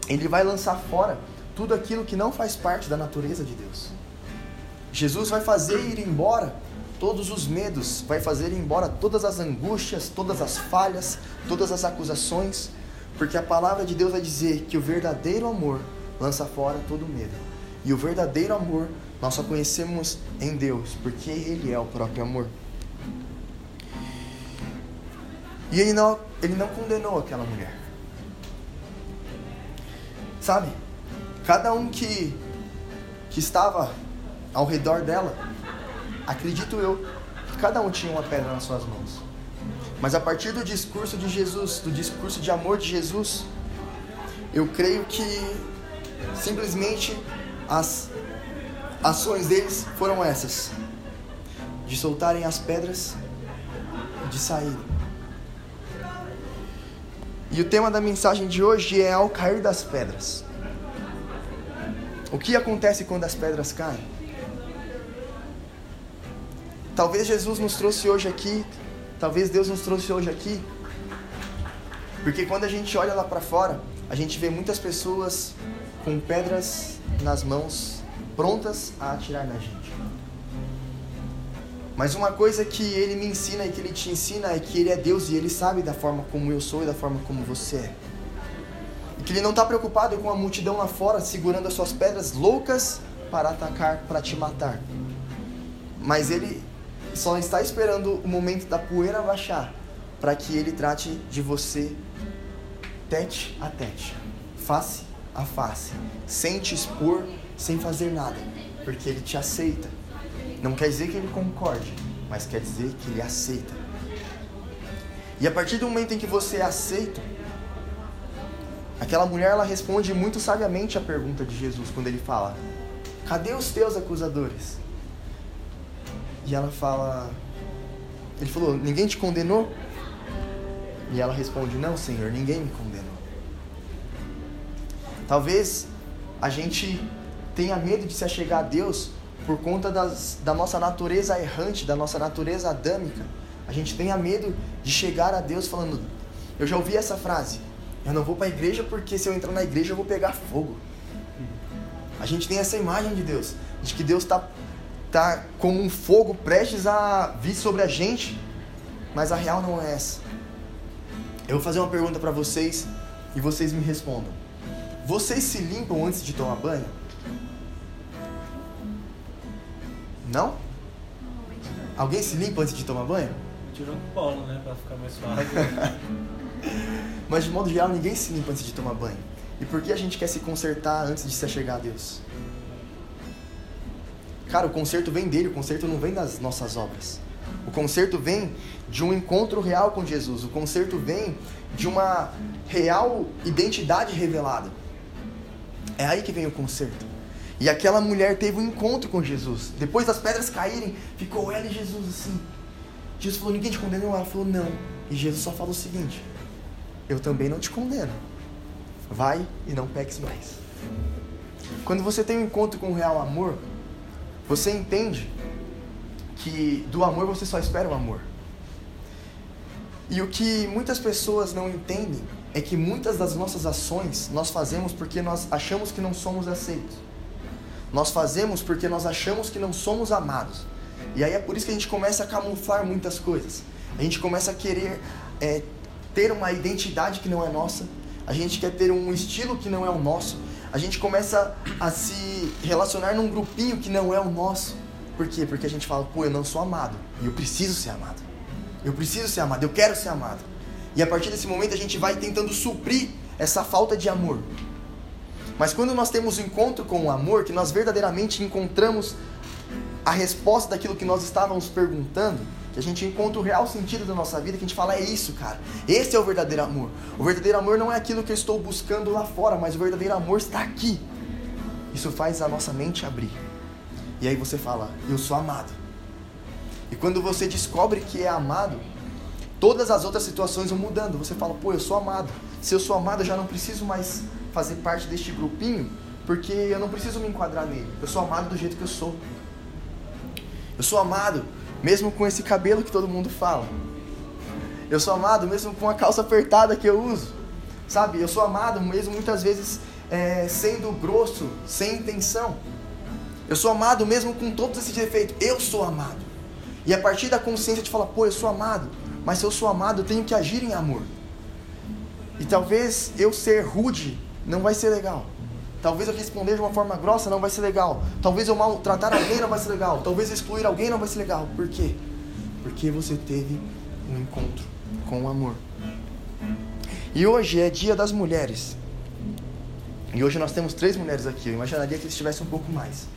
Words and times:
ele 0.09 0.27
vai 0.27 0.43
lançar 0.43 0.77
fora 0.89 1.19
tudo 1.55 1.75
aquilo 1.75 2.03
que 2.03 2.15
não 2.15 2.31
faz 2.31 2.55
parte 2.55 2.89
da 2.89 2.97
natureza 2.97 3.43
de 3.43 3.53
Deus. 3.53 3.89
Jesus 4.91 5.29
vai 5.29 5.41
fazer 5.41 5.79
ir 5.79 5.99
embora 5.99 6.55
todos 6.99 7.29
os 7.29 7.45
medos, 7.45 8.03
vai 8.07 8.19
fazer 8.19 8.47
ir 8.47 8.57
embora 8.57 8.89
todas 8.89 9.23
as 9.23 9.39
angústias, 9.39 10.09
todas 10.09 10.41
as 10.41 10.57
falhas, 10.57 11.19
todas 11.47 11.71
as 11.71 11.85
acusações, 11.85 12.71
porque 13.15 13.37
a 13.37 13.43
palavra 13.43 13.85
de 13.85 13.93
Deus 13.93 14.11
vai 14.11 14.21
dizer 14.21 14.65
que 14.67 14.75
o 14.75 14.81
verdadeiro 14.81 15.45
amor 15.45 15.79
lança 16.19 16.45
fora 16.45 16.79
todo 16.87 17.05
medo. 17.05 17.53
E 17.85 17.93
o 17.93 17.97
verdadeiro 17.97 18.55
amor 18.55 18.87
nós 19.23 19.35
só 19.35 19.41
conhecemos 19.41 20.17
em 20.41 20.57
Deus, 20.57 20.97
porque 21.01 21.31
Ele 21.31 21.71
é 21.71 21.79
o 21.79 21.85
próprio 21.85 22.23
amor. 22.23 22.45
E 25.71 25.79
ele 25.79 25.93
não, 25.93 26.19
ele 26.41 26.55
não 26.55 26.67
condenou 26.67 27.19
aquela 27.19 27.45
mulher. 27.45 27.73
Sabe? 30.41 30.67
Cada 31.45 31.71
um 31.73 31.87
que, 31.87 32.37
que 33.29 33.39
estava 33.39 33.93
ao 34.53 34.65
redor 34.65 35.03
dela, 35.03 35.33
acredito 36.27 36.75
eu, 36.75 37.05
que 37.49 37.57
cada 37.59 37.79
um 37.79 37.89
tinha 37.89 38.11
uma 38.11 38.23
pedra 38.23 38.51
nas 38.51 38.63
suas 38.63 38.83
mãos. 38.83 39.21
Mas 40.01 40.13
a 40.13 40.19
partir 40.19 40.51
do 40.51 40.65
discurso 40.65 41.15
de 41.15 41.29
Jesus, 41.29 41.79
do 41.79 41.91
discurso 41.91 42.41
de 42.41 42.51
amor 42.51 42.77
de 42.77 42.89
Jesus, 42.89 43.45
eu 44.53 44.67
creio 44.67 45.05
que 45.05 45.23
simplesmente 46.35 47.17
as 47.69 48.09
ações 49.03 49.47
deles 49.47 49.85
foram 49.97 50.23
essas: 50.23 50.71
de 51.85 51.95
soltarem 51.97 52.45
as 52.45 52.57
pedras 52.57 53.15
e 54.25 54.29
de 54.29 54.39
sair. 54.39 54.77
E 57.51 57.61
o 57.61 57.65
tema 57.65 57.91
da 57.91 58.01
mensagem 58.01 58.47
de 58.47 58.63
hoje 58.63 59.01
é 59.01 59.11
ao 59.11 59.29
cair 59.29 59.61
das 59.61 59.83
pedras. 59.83 60.43
O 62.31 62.39
que 62.39 62.55
acontece 62.55 63.03
quando 63.03 63.25
as 63.25 63.35
pedras 63.35 63.71
caem? 63.71 63.99
Talvez 66.95 67.27
Jesus 67.27 67.59
nos 67.59 67.75
trouxe 67.75 68.09
hoje 68.09 68.27
aqui, 68.27 68.65
talvez 69.19 69.49
Deus 69.49 69.67
nos 69.67 69.81
trouxe 69.81 70.11
hoje 70.11 70.29
aqui, 70.29 70.63
porque 72.23 72.45
quando 72.45 72.63
a 72.63 72.67
gente 72.67 72.95
olha 72.97 73.13
lá 73.13 73.23
para 73.23 73.41
fora, 73.41 73.81
a 74.09 74.15
gente 74.15 74.39
vê 74.39 74.49
muitas 74.49 74.79
pessoas 74.79 75.53
com 76.03 76.19
pedras 76.19 76.97
nas 77.21 77.43
mãos 77.43 78.02
prontas 78.35 78.93
a 78.99 79.13
atirar 79.13 79.45
na 79.45 79.55
gente. 79.55 79.91
Mas 81.95 82.15
uma 82.15 82.31
coisa 82.31 82.65
que 82.65 82.83
ele 82.83 83.15
me 83.15 83.27
ensina 83.27 83.65
e 83.65 83.71
que 83.71 83.79
ele 83.79 83.93
te 83.93 84.09
ensina 84.09 84.51
é 84.51 84.59
que 84.59 84.79
ele 84.79 84.89
é 84.89 84.95
Deus 84.95 85.29
e 85.29 85.35
ele 85.35 85.49
sabe 85.49 85.81
da 85.81 85.93
forma 85.93 86.25
como 86.31 86.51
eu 86.51 86.59
sou 86.59 86.83
e 86.83 86.85
da 86.85 86.93
forma 86.93 87.19
como 87.27 87.43
você 87.43 87.77
é. 87.77 87.93
E 89.19 89.23
que 89.23 89.31
ele 89.31 89.41
não 89.41 89.51
está 89.51 89.63
preocupado 89.63 90.17
com 90.17 90.29
a 90.29 90.35
multidão 90.35 90.77
lá 90.77 90.87
fora 90.87 91.19
segurando 91.19 91.67
as 91.67 91.73
suas 91.73 91.93
pedras 91.93 92.33
loucas 92.33 92.99
para 93.29 93.49
atacar, 93.49 94.03
para 94.07 94.21
te 94.21 94.35
matar. 94.35 94.79
Mas 95.99 96.31
ele 96.31 96.63
só 97.13 97.37
está 97.37 97.61
esperando 97.61 98.15
o 98.23 98.27
momento 98.27 98.67
da 98.67 98.79
poeira 98.79 99.21
baixar 99.21 99.71
para 100.19 100.35
que 100.35 100.57
ele 100.57 100.71
trate 100.71 101.09
de 101.29 101.41
você 101.41 101.95
tete 103.07 103.55
a 103.61 103.69
tete, 103.69 104.15
face 104.57 105.12
a 105.33 105.45
face, 105.45 105.93
sem 106.27 106.59
te 106.59 106.75
expor 106.75 107.23
sem 107.57 107.79
fazer 107.79 108.11
nada, 108.11 108.35
porque 108.83 109.09
ele 109.09 109.21
te 109.21 109.37
aceita. 109.37 109.87
Não 110.61 110.73
quer 110.73 110.87
dizer 110.87 111.09
que 111.09 111.17
ele 111.17 111.29
concorde, 111.33 111.93
mas 112.29 112.45
quer 112.45 112.59
dizer 112.59 112.93
que 112.99 113.11
ele 113.11 113.21
aceita. 113.21 113.73
E 115.39 115.47
a 115.47 115.51
partir 115.51 115.77
do 115.77 115.87
momento 115.87 116.13
em 116.13 116.17
que 116.17 116.27
você 116.27 116.61
aceita, 116.61 117.21
aquela 118.99 119.25
mulher 119.25 119.51
ela 119.51 119.63
responde 119.63 120.13
muito 120.13 120.39
sabiamente 120.39 120.97
a 120.97 121.01
pergunta 121.01 121.43
de 121.43 121.57
Jesus 121.57 121.89
quando 121.93 122.07
ele 122.07 122.19
fala: 122.19 122.55
Cadê 123.27 123.53
os 123.53 123.71
teus 123.71 123.95
acusadores? 123.97 124.77
E 126.45 126.55
ela 126.55 126.71
fala: 126.71 127.29
Ele 128.39 128.49
falou: 128.49 128.77
Ninguém 128.77 129.07
te 129.07 129.17
condenou? 129.17 129.71
E 131.11 131.19
ela 131.19 131.33
responde: 131.33 131.75
Não, 131.75 131.97
Senhor, 131.97 132.31
ninguém 132.31 132.61
me 132.61 132.71
condenou. 132.71 132.92
Talvez 135.27 135.87
a 136.41 136.49
gente 136.49 137.01
tenha 137.55 137.75
medo 137.75 138.05
de 138.05 138.13
se 138.13 138.23
achegar 138.23 138.59
a 138.59 138.63
Deus 138.63 139.11
por 139.45 139.57
conta 139.59 139.91
das, 139.91 140.37
da 140.43 140.53
nossa 140.53 140.79
natureza 140.79 141.39
errante, 141.39 141.85
da 141.85 141.95
nossa 141.95 142.17
natureza 142.17 142.69
adâmica, 142.69 143.23
A 143.67 143.71
gente 143.71 143.95
tenha 143.95 144.17
medo 144.17 144.53
de 144.83 144.91
chegar 144.91 145.33
a 145.33 145.39
Deus 145.39 145.67
falando, 145.67 146.01
eu 146.59 146.67
já 146.67 146.75
ouvi 146.75 146.97
essa 146.97 147.15
frase, 147.15 147.59
eu 148.05 148.13
não 148.13 148.23
vou 148.23 148.35
para 148.35 148.47
a 148.47 148.49
igreja 148.49 148.83
porque 148.83 149.17
se 149.17 149.29
eu 149.29 149.33
entrar 149.33 149.51
na 149.53 149.63
igreja 149.63 149.93
eu 149.93 149.95
vou 149.95 150.05
pegar 150.05 150.33
fogo. 150.33 150.77
A 152.19 152.25
gente 152.25 152.47
tem 152.47 152.57
essa 152.57 152.75
imagem 152.77 153.15
de 153.15 153.23
Deus, 153.23 153.55
de 153.81 153.93
que 153.93 154.03
Deus 154.03 154.23
está 154.23 154.47
tá 155.11 155.45
como 155.59 155.81
um 155.81 155.89
fogo 155.89 156.35
prestes 156.35 156.85
a 156.85 157.27
vir 157.41 157.55
sobre 157.55 157.81
a 157.81 157.87
gente, 157.87 158.37
mas 159.15 159.31
a 159.31 159.35
real 159.35 159.61
não 159.61 159.81
é 159.81 159.93
essa. 159.93 160.19
Eu 161.47 161.55
vou 161.55 161.61
fazer 161.61 161.79
uma 161.79 161.89
pergunta 161.89 162.19
para 162.19 162.31
vocês 162.31 162.85
e 163.35 163.39
vocês 163.39 163.71
me 163.71 163.81
respondam. 163.81 164.42
Vocês 165.05 165.43
se 165.43 165.57
limpam 165.59 166.05
antes 166.05 166.23
de 166.23 166.33
tomar 166.33 166.55
banho? 166.55 166.85
Não? 170.31 170.55
Alguém 171.97 172.23
se 172.23 172.37
limpa 172.37 172.61
antes 172.61 172.75
de 172.75 172.85
tomar 172.85 173.03
banho? 173.03 173.29
Tirou 173.73 173.95
o 173.95 174.13
polo, 174.13 174.47
né? 174.47 174.61
Pra 174.63 174.75
ficar 174.75 174.95
mais 174.95 175.13
suave. 175.13 175.45
Mas 177.27 177.43
de 177.43 177.51
modo 177.51 177.69
geral, 177.69 177.89
ninguém 177.89 178.15
se 178.15 178.31
limpa 178.31 178.51
antes 178.51 178.63
de 178.63 178.73
tomar 178.73 178.93
banho. 178.93 179.17
E 179.59 179.65
por 179.65 179.81
que 179.81 179.91
a 179.91 179.95
gente 179.95 180.17
quer 180.17 180.27
se 180.27 180.39
consertar 180.39 181.05
antes 181.05 181.25
de 181.25 181.33
se 181.33 181.43
achegar 181.43 181.77
a 181.77 181.79
Deus? 181.79 182.19
Cara, 184.49 184.67
o 184.67 184.69
conserto 184.69 185.11
vem 185.11 185.27
dele, 185.27 185.49
o 185.49 185.53
conserto 185.53 185.87
não 185.87 185.97
vem 185.99 186.13
das 186.13 186.39
nossas 186.39 186.77
obras. 186.77 187.19
O 187.67 187.71
conserto 187.71 188.17
vem 188.17 188.53
de 188.89 189.03
um 189.03 189.11
encontro 189.11 189.59
real 189.61 189.91
com 189.91 190.05
Jesus. 190.05 190.43
O 190.43 190.49
conserto 190.49 190.97
vem 190.97 191.37
de 191.75 191.87
uma 191.87 192.31
real 192.67 193.25
identidade 193.45 194.13
revelada. 194.13 194.71
É 195.97 196.05
aí 196.05 196.21
que 196.21 196.31
vem 196.31 196.45
o 196.45 196.51
conserto. 196.51 197.05
E 197.59 197.69
aquela 197.69 198.01
mulher 198.01 198.37
teve 198.37 198.57
um 198.57 198.63
encontro 198.63 199.09
com 199.09 199.23
Jesus. 199.23 199.71
Depois 199.77 200.05
das 200.05 200.17
pedras 200.17 200.49
caírem, 200.49 200.95
ficou 201.17 201.51
ela 201.51 201.65
e 201.65 201.73
Jesus 201.73 202.09
assim. 202.09 202.39
Jesus 203.19 203.39
falou: 203.39 203.53
Ninguém 203.53 203.71
te 203.71 203.79
condenou? 203.79 204.15
Ela 204.15 204.25
falou: 204.25 204.45
Não. 204.45 204.67
E 205.09 205.15
Jesus 205.15 205.43
só 205.43 205.51
falou 205.51 205.71
o 205.71 205.75
seguinte: 205.75 206.23
Eu 207.07 207.19
também 207.19 207.47
não 207.47 207.59
te 207.59 207.69
condeno. 207.69 208.11
Vai 209.09 209.45
e 209.67 209.73
não 209.73 209.87
peques 209.87 210.19
mais. 210.19 210.55
Quando 211.85 212.03
você 212.03 212.23
tem 212.23 212.37
um 212.37 212.43
encontro 212.43 212.79
com 212.79 212.91
o 212.91 212.93
real 212.93 213.21
amor, 213.21 213.57
você 214.47 214.71
entende 214.71 215.29
que 216.37 216.85
do 216.91 217.03
amor 217.03 217.25
você 217.25 217.45
só 217.45 217.59
espera 217.59 217.87
o 217.87 217.93
amor. 217.93 218.19
E 220.09 220.21
o 220.21 220.27
que 220.27 220.67
muitas 220.67 220.99
pessoas 220.99 221.53
não 221.53 221.69
entendem 221.69 222.21
é 222.53 222.61
que 222.61 222.77
muitas 222.77 223.17
das 223.17 223.35
nossas 223.35 223.65
ações 223.65 224.29
nós 224.31 224.49
fazemos 224.49 224.91
porque 224.93 225.21
nós 225.21 225.47
achamos 225.51 225.91
que 225.91 225.99
não 225.99 226.13
somos 226.13 226.47
aceitos. 226.47 226.95
Nós 227.91 228.11
fazemos 228.11 228.61
porque 228.61 228.87
nós 228.87 229.05
achamos 229.05 229.49
que 229.49 229.59
não 229.59 229.73
somos 229.73 230.11
amados. 230.11 230.61
E 231.15 231.23
aí 231.23 231.33
é 231.33 231.39
por 231.39 231.57
isso 231.57 231.65
que 231.65 231.71
a 231.71 231.75
gente 231.75 231.87
começa 231.87 232.23
a 232.23 232.27
camuflar 232.27 232.85
muitas 232.85 233.19
coisas. 233.19 233.63
A 233.97 234.01
gente 234.01 234.19
começa 234.19 234.51
a 234.51 234.53
querer 234.53 234.99
é, 235.39 235.61
ter 236.13 236.31
uma 236.31 236.51
identidade 236.51 237.19
que 237.19 237.29
não 237.29 237.45
é 237.45 237.49
nossa. 237.49 237.85
A 238.25 238.33
gente 238.33 238.59
quer 238.59 238.71
ter 238.71 238.91
um 238.91 239.13
estilo 239.13 239.57
que 239.57 239.69
não 239.69 239.85
é 239.85 239.89
o 239.89 239.99
nosso. 239.99 240.37
A 240.71 240.77
gente 240.77 240.97
começa 240.97 241.55
a 241.79 241.91
se 241.91 242.51
relacionar 242.63 243.13
num 243.13 243.29
grupinho 243.29 243.77
que 243.77 243.89
não 243.89 244.13
é 244.13 244.19
o 244.19 244.29
nosso. 244.29 244.75
Por 245.15 245.27
quê? 245.27 245.45
Porque 245.45 245.65
a 245.67 245.69
gente 245.69 245.85
fala, 245.85 246.05
pô, 246.05 246.25
eu 246.25 246.31
não 246.31 246.43
sou 246.43 246.61
amado. 246.61 246.95
E 247.21 247.25
eu 247.25 247.31
preciso 247.31 247.73
ser 247.75 247.91
amado. 247.91 248.21
Eu 248.83 248.93
preciso 248.93 249.27
ser 249.27 249.41
amado, 249.41 249.63
eu 249.63 249.69
quero 249.69 249.95
ser 249.95 250.09
amado. 250.09 250.39
E 250.95 251.01
a 251.01 251.07
partir 251.07 251.29
desse 251.29 251.47
momento 251.47 251.73
a 251.73 251.77
gente 251.77 251.97
vai 251.97 252.15
tentando 252.15 252.53
suprir 252.53 253.09
essa 253.37 253.63
falta 253.63 253.97
de 253.97 254.09
amor. 254.09 254.39
Mas 255.57 255.73
quando 255.73 255.93
nós 255.93 256.09
temos 256.09 256.37
o 256.37 256.41
um 256.41 256.45
encontro 256.45 256.85
com 256.85 257.05
o 257.05 257.11
amor, 257.11 257.43
que 257.43 257.53
nós 257.53 257.71
verdadeiramente 257.71 258.43
encontramos 258.43 259.15
a 260.05 260.11
resposta 260.11 260.71
daquilo 260.71 260.95
que 260.95 261.05
nós 261.05 261.23
estávamos 261.23 261.67
perguntando, 261.67 262.39
que 262.73 262.79
a 262.79 262.83
gente 262.83 263.05
encontra 263.05 263.39
o 263.39 263.43
real 263.43 263.67
sentido 263.67 264.03
da 264.03 264.15
nossa 264.15 264.39
vida, 264.41 264.57
que 264.57 264.65
a 264.65 264.67
gente 264.67 264.75
fala, 264.75 264.95
é 264.95 265.01
isso, 265.01 265.33
cara. 265.33 265.59
Esse 265.87 266.15
é 266.15 266.19
o 266.19 266.23
verdadeiro 266.23 266.63
amor. 266.63 266.89
O 267.19 267.23
verdadeiro 267.23 267.57
amor 267.57 267.77
não 267.77 267.91
é 267.91 267.95
aquilo 267.95 268.23
que 268.23 268.31
eu 268.31 268.35
estou 268.35 268.59
buscando 268.59 269.11
lá 269.11 269.23
fora, 269.25 269.55
mas 269.55 269.75
o 269.75 269.79
verdadeiro 269.79 270.15
amor 270.15 270.39
está 270.39 270.61
aqui. 270.61 270.99
Isso 271.93 272.11
faz 272.11 272.41
a 272.41 272.47
nossa 272.47 272.73
mente 272.73 273.05
abrir. 273.05 273.29
E 274.19 274.27
aí 274.27 274.35
você 274.35 274.57
fala, 274.57 274.89
eu 275.07 275.17
sou 275.17 275.37
amado. 275.37 275.71
E 276.91 276.95
quando 276.95 277.21
você 277.21 277.47
descobre 277.47 278.01
que 278.01 278.23
é 278.23 278.27
amado, 278.27 278.79
todas 279.63 279.89
as 279.89 280.03
outras 280.03 280.23
situações 280.23 280.71
vão 280.71 280.77
mudando. 280.77 281.17
Você 281.17 281.33
fala, 281.33 281.53
pô, 281.53 281.71
eu 281.71 281.79
sou 281.79 281.95
amado. 281.95 282.27
Se 282.61 282.75
eu 282.75 282.81
sou 282.81 282.97
amado, 282.97 283.21
eu 283.21 283.25
já 283.25 283.37
não 283.37 283.45
preciso 283.45 283.85
mais 283.85 284.23
fazer 284.51 284.75
parte 284.75 285.07
deste 285.07 285.31
grupinho, 285.31 285.89
porque 286.25 286.51
eu 286.51 286.77
não 286.77 286.89
preciso 286.89 287.17
me 287.21 287.29
enquadrar 287.29 287.65
nele. 287.65 287.87
Eu 288.01 288.07
sou 288.09 288.23
amado 288.23 288.49
do 288.49 288.57
jeito 288.57 288.75
que 288.75 288.81
eu 288.81 288.89
sou. 288.89 289.15
Eu 290.77 290.83
sou 290.83 290.99
amado 290.99 291.45
mesmo 291.81 292.11
com 292.11 292.27
esse 292.27 292.43
cabelo 292.43 292.83
que 292.83 292.91
todo 292.91 293.07
mundo 293.07 293.29
fala. 293.29 293.65
Eu 294.91 294.99
sou 294.99 295.13
amado 295.13 295.47
mesmo 295.47 295.73
com 295.75 295.89
a 295.89 295.93
calça 295.93 296.19
apertada 296.19 296.75
que 296.75 296.85
eu 296.85 297.01
uso. 297.01 297.33
Sabe? 297.87 298.19
Eu 298.19 298.27
sou 298.27 298.43
amado 298.43 298.81
mesmo 298.81 299.13
muitas 299.13 299.43
vezes 299.43 299.79
é, 300.11 300.45
sendo 300.49 300.91
grosso, 300.91 301.47
sem 301.65 301.99
intenção. 301.99 302.57
Eu 303.47 303.55
sou 303.55 303.71
amado 303.71 304.05
mesmo 304.05 304.33
com 304.33 304.51
todos 304.51 304.77
esses 304.77 304.93
defeitos. 304.93 305.37
Eu 305.39 305.57
sou 305.61 305.85
amado. 305.85 306.19
E 306.85 306.93
a 306.93 306.99
partir 306.99 307.29
da 307.29 307.39
consciência 307.39 307.81
de 307.81 307.89
falar, 307.89 308.07
pô, 308.07 308.25
eu 308.25 308.31
sou 308.33 308.49
amado. 308.49 308.89
Mas 309.25 309.39
se 309.39 309.45
eu 309.45 309.51
sou 309.51 309.67
amado, 309.67 310.01
eu 310.01 310.05
tenho 310.05 310.23
que 310.23 310.33
agir 310.33 310.63
em 310.63 310.73
amor. 310.73 311.01
E 312.39 312.45
talvez 312.45 313.13
eu 313.17 313.31
ser 313.31 313.61
rude 313.61 314.17
não 314.45 314.61
vai 314.61 314.73
ser 314.73 314.89
legal. 314.89 315.25
Talvez 315.81 316.07
eu 316.07 316.15
responder 316.15 316.55
de 316.55 316.61
uma 316.61 316.71
forma 316.71 316.95
grossa 316.95 317.29
não 317.29 317.39
vai 317.39 317.49
ser 317.49 317.61
legal. 317.61 318.03
Talvez 318.21 318.47
eu 318.47 318.55
maltratar 318.55 319.13
alguém 319.13 319.39
não 319.39 319.49
vai 319.49 319.59
ser 319.59 319.69
legal. 319.69 320.01
Talvez 320.01 320.29
eu 320.29 320.35
excluir 320.35 320.65
alguém 320.65 320.89
não 320.89 320.97
vai 320.97 321.07
ser 321.07 321.19
legal. 321.19 321.47
Por 321.55 321.67
quê? 321.67 321.95
Porque 322.63 322.89
você 322.89 323.15
teve 323.15 323.59
um 324.09 324.19
encontro 324.19 324.65
com 325.09 325.23
o 325.23 325.27
amor. 325.27 325.53
E 327.13 327.27
hoje 327.27 327.59
é 327.59 327.69
dia 327.69 327.95
das 327.95 328.11
mulheres. 328.11 328.77
E 330.13 330.23
hoje 330.23 330.39
nós 330.39 330.51
temos 330.51 330.73
três 330.73 330.95
mulheres 330.95 331.27
aqui. 331.27 331.49
Eu 331.49 331.55
imaginaria 331.55 331.97
que 331.97 332.05
eles 332.05 332.15
tivessem 332.15 332.45
um 332.45 332.49
pouco 332.49 332.71
mais. 332.71 333.07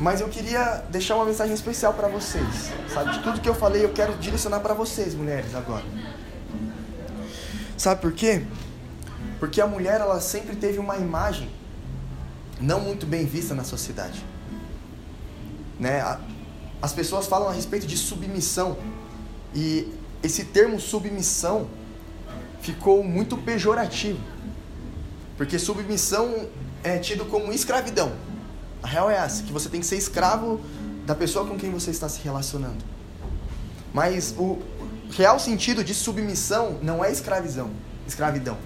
Mas 0.00 0.22
eu 0.22 0.28
queria 0.28 0.82
deixar 0.88 1.14
uma 1.16 1.26
mensagem 1.26 1.52
especial 1.52 1.92
para 1.92 2.08
vocês. 2.08 2.72
Sabe, 2.88 3.12
de 3.12 3.22
tudo 3.22 3.38
que 3.38 3.48
eu 3.48 3.54
falei, 3.54 3.84
eu 3.84 3.92
quero 3.92 4.14
direcionar 4.16 4.60
para 4.60 4.72
vocês, 4.72 5.14
mulheres, 5.14 5.54
agora. 5.54 5.84
Sabe 7.76 8.00
por 8.00 8.10
quê? 8.10 8.46
Porque 9.38 9.60
a 9.60 9.66
mulher 9.66 10.00
ela 10.00 10.18
sempre 10.18 10.56
teve 10.56 10.78
uma 10.78 10.96
imagem 10.96 11.50
não 12.58 12.80
muito 12.80 13.04
bem 13.04 13.26
vista 13.26 13.54
na 13.54 13.62
sociedade. 13.62 14.24
Né? 15.78 16.02
As 16.80 16.94
pessoas 16.94 17.26
falam 17.26 17.50
a 17.50 17.52
respeito 17.52 17.86
de 17.86 17.98
submissão 17.98 18.78
e 19.54 19.92
esse 20.22 20.46
termo 20.46 20.80
submissão 20.80 21.68
ficou 22.62 23.04
muito 23.04 23.36
pejorativo. 23.36 24.20
Porque 25.36 25.58
submissão 25.58 26.48
é 26.82 26.98
tido 26.98 27.26
como 27.26 27.52
escravidão. 27.52 28.29
A 28.82 28.86
real 28.86 29.10
é 29.10 29.16
essa, 29.16 29.42
que 29.42 29.52
você 29.52 29.68
tem 29.68 29.80
que 29.80 29.86
ser 29.86 29.96
escravo 29.96 30.60
da 31.06 31.14
pessoa 31.14 31.46
com 31.46 31.58
quem 31.58 31.70
você 31.70 31.90
está 31.90 32.08
se 32.08 32.20
relacionando. 32.20 32.84
Mas 33.92 34.34
o 34.38 34.58
real 35.10 35.38
sentido 35.38 35.82
de 35.82 35.94
submissão 35.94 36.78
não 36.82 37.04
é 37.04 37.10
escravidão, 37.10 37.70
escravidão. 38.06 38.56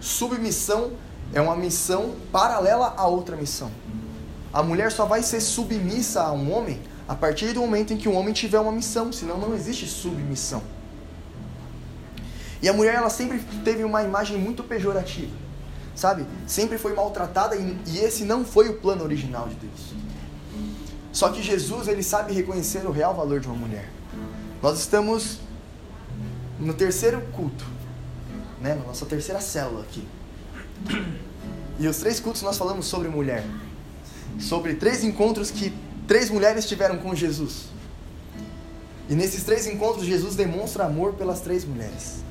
Submissão 0.00 0.92
é 1.32 1.40
uma 1.40 1.56
missão 1.56 2.14
paralela 2.32 2.94
a 2.96 3.06
outra 3.06 3.36
missão. 3.36 3.70
A 4.52 4.62
mulher 4.62 4.90
só 4.90 5.04
vai 5.04 5.22
ser 5.22 5.40
submissa 5.40 6.22
a 6.22 6.32
um 6.32 6.52
homem 6.52 6.80
a 7.06 7.14
partir 7.14 7.52
do 7.52 7.60
momento 7.60 7.92
em 7.92 7.96
que 7.96 8.08
o 8.08 8.12
homem 8.12 8.32
tiver 8.32 8.58
uma 8.58 8.72
missão, 8.72 9.12
senão 9.12 9.38
não 9.38 9.54
existe 9.54 9.86
submissão. 9.86 10.62
E 12.62 12.68
a 12.68 12.72
mulher 12.72 12.94
ela 12.94 13.10
sempre 13.10 13.40
teve 13.64 13.84
uma 13.84 14.02
imagem 14.02 14.38
muito 14.38 14.62
pejorativa, 14.62 15.32
sabe? 16.00 16.26
Sempre 16.46 16.78
foi 16.78 16.94
maltratada 16.94 17.56
e, 17.56 17.78
e 17.86 17.98
esse 17.98 18.24
não 18.24 18.44
foi 18.44 18.68
o 18.68 18.74
plano 18.74 19.04
original 19.04 19.48
de 19.48 19.54
Deus. 19.54 19.94
Só 21.12 21.28
que 21.28 21.42
Jesus 21.42 21.88
ele 21.88 22.02
sabe 22.02 22.32
reconhecer 22.32 22.86
o 22.86 22.90
real 22.90 23.14
valor 23.14 23.40
de 23.40 23.46
uma 23.46 23.56
mulher. 23.56 23.88
Nós 24.62 24.78
estamos 24.78 25.38
no 26.58 26.74
terceiro 26.74 27.20
culto 27.32 27.64
né, 28.60 28.74
na 28.74 28.84
nossa 28.84 29.06
terceira 29.06 29.40
célula 29.40 29.82
aqui. 29.82 30.06
E 31.78 31.88
os 31.88 31.96
três 31.96 32.20
cultos 32.20 32.42
nós 32.42 32.58
falamos 32.58 32.86
sobre 32.86 33.08
mulher. 33.08 33.44
Sobre 34.38 34.74
três 34.74 35.02
encontros 35.02 35.50
que 35.50 35.72
três 36.06 36.30
mulheres 36.30 36.66
tiveram 36.66 36.98
com 36.98 37.14
Jesus. 37.14 37.68
E 39.08 39.14
nesses 39.14 39.42
três 39.42 39.66
encontros, 39.66 40.04
Jesus 40.04 40.36
demonstra 40.36 40.84
amor 40.84 41.14
pelas 41.14 41.40
três 41.40 41.64
mulheres. 41.64 42.22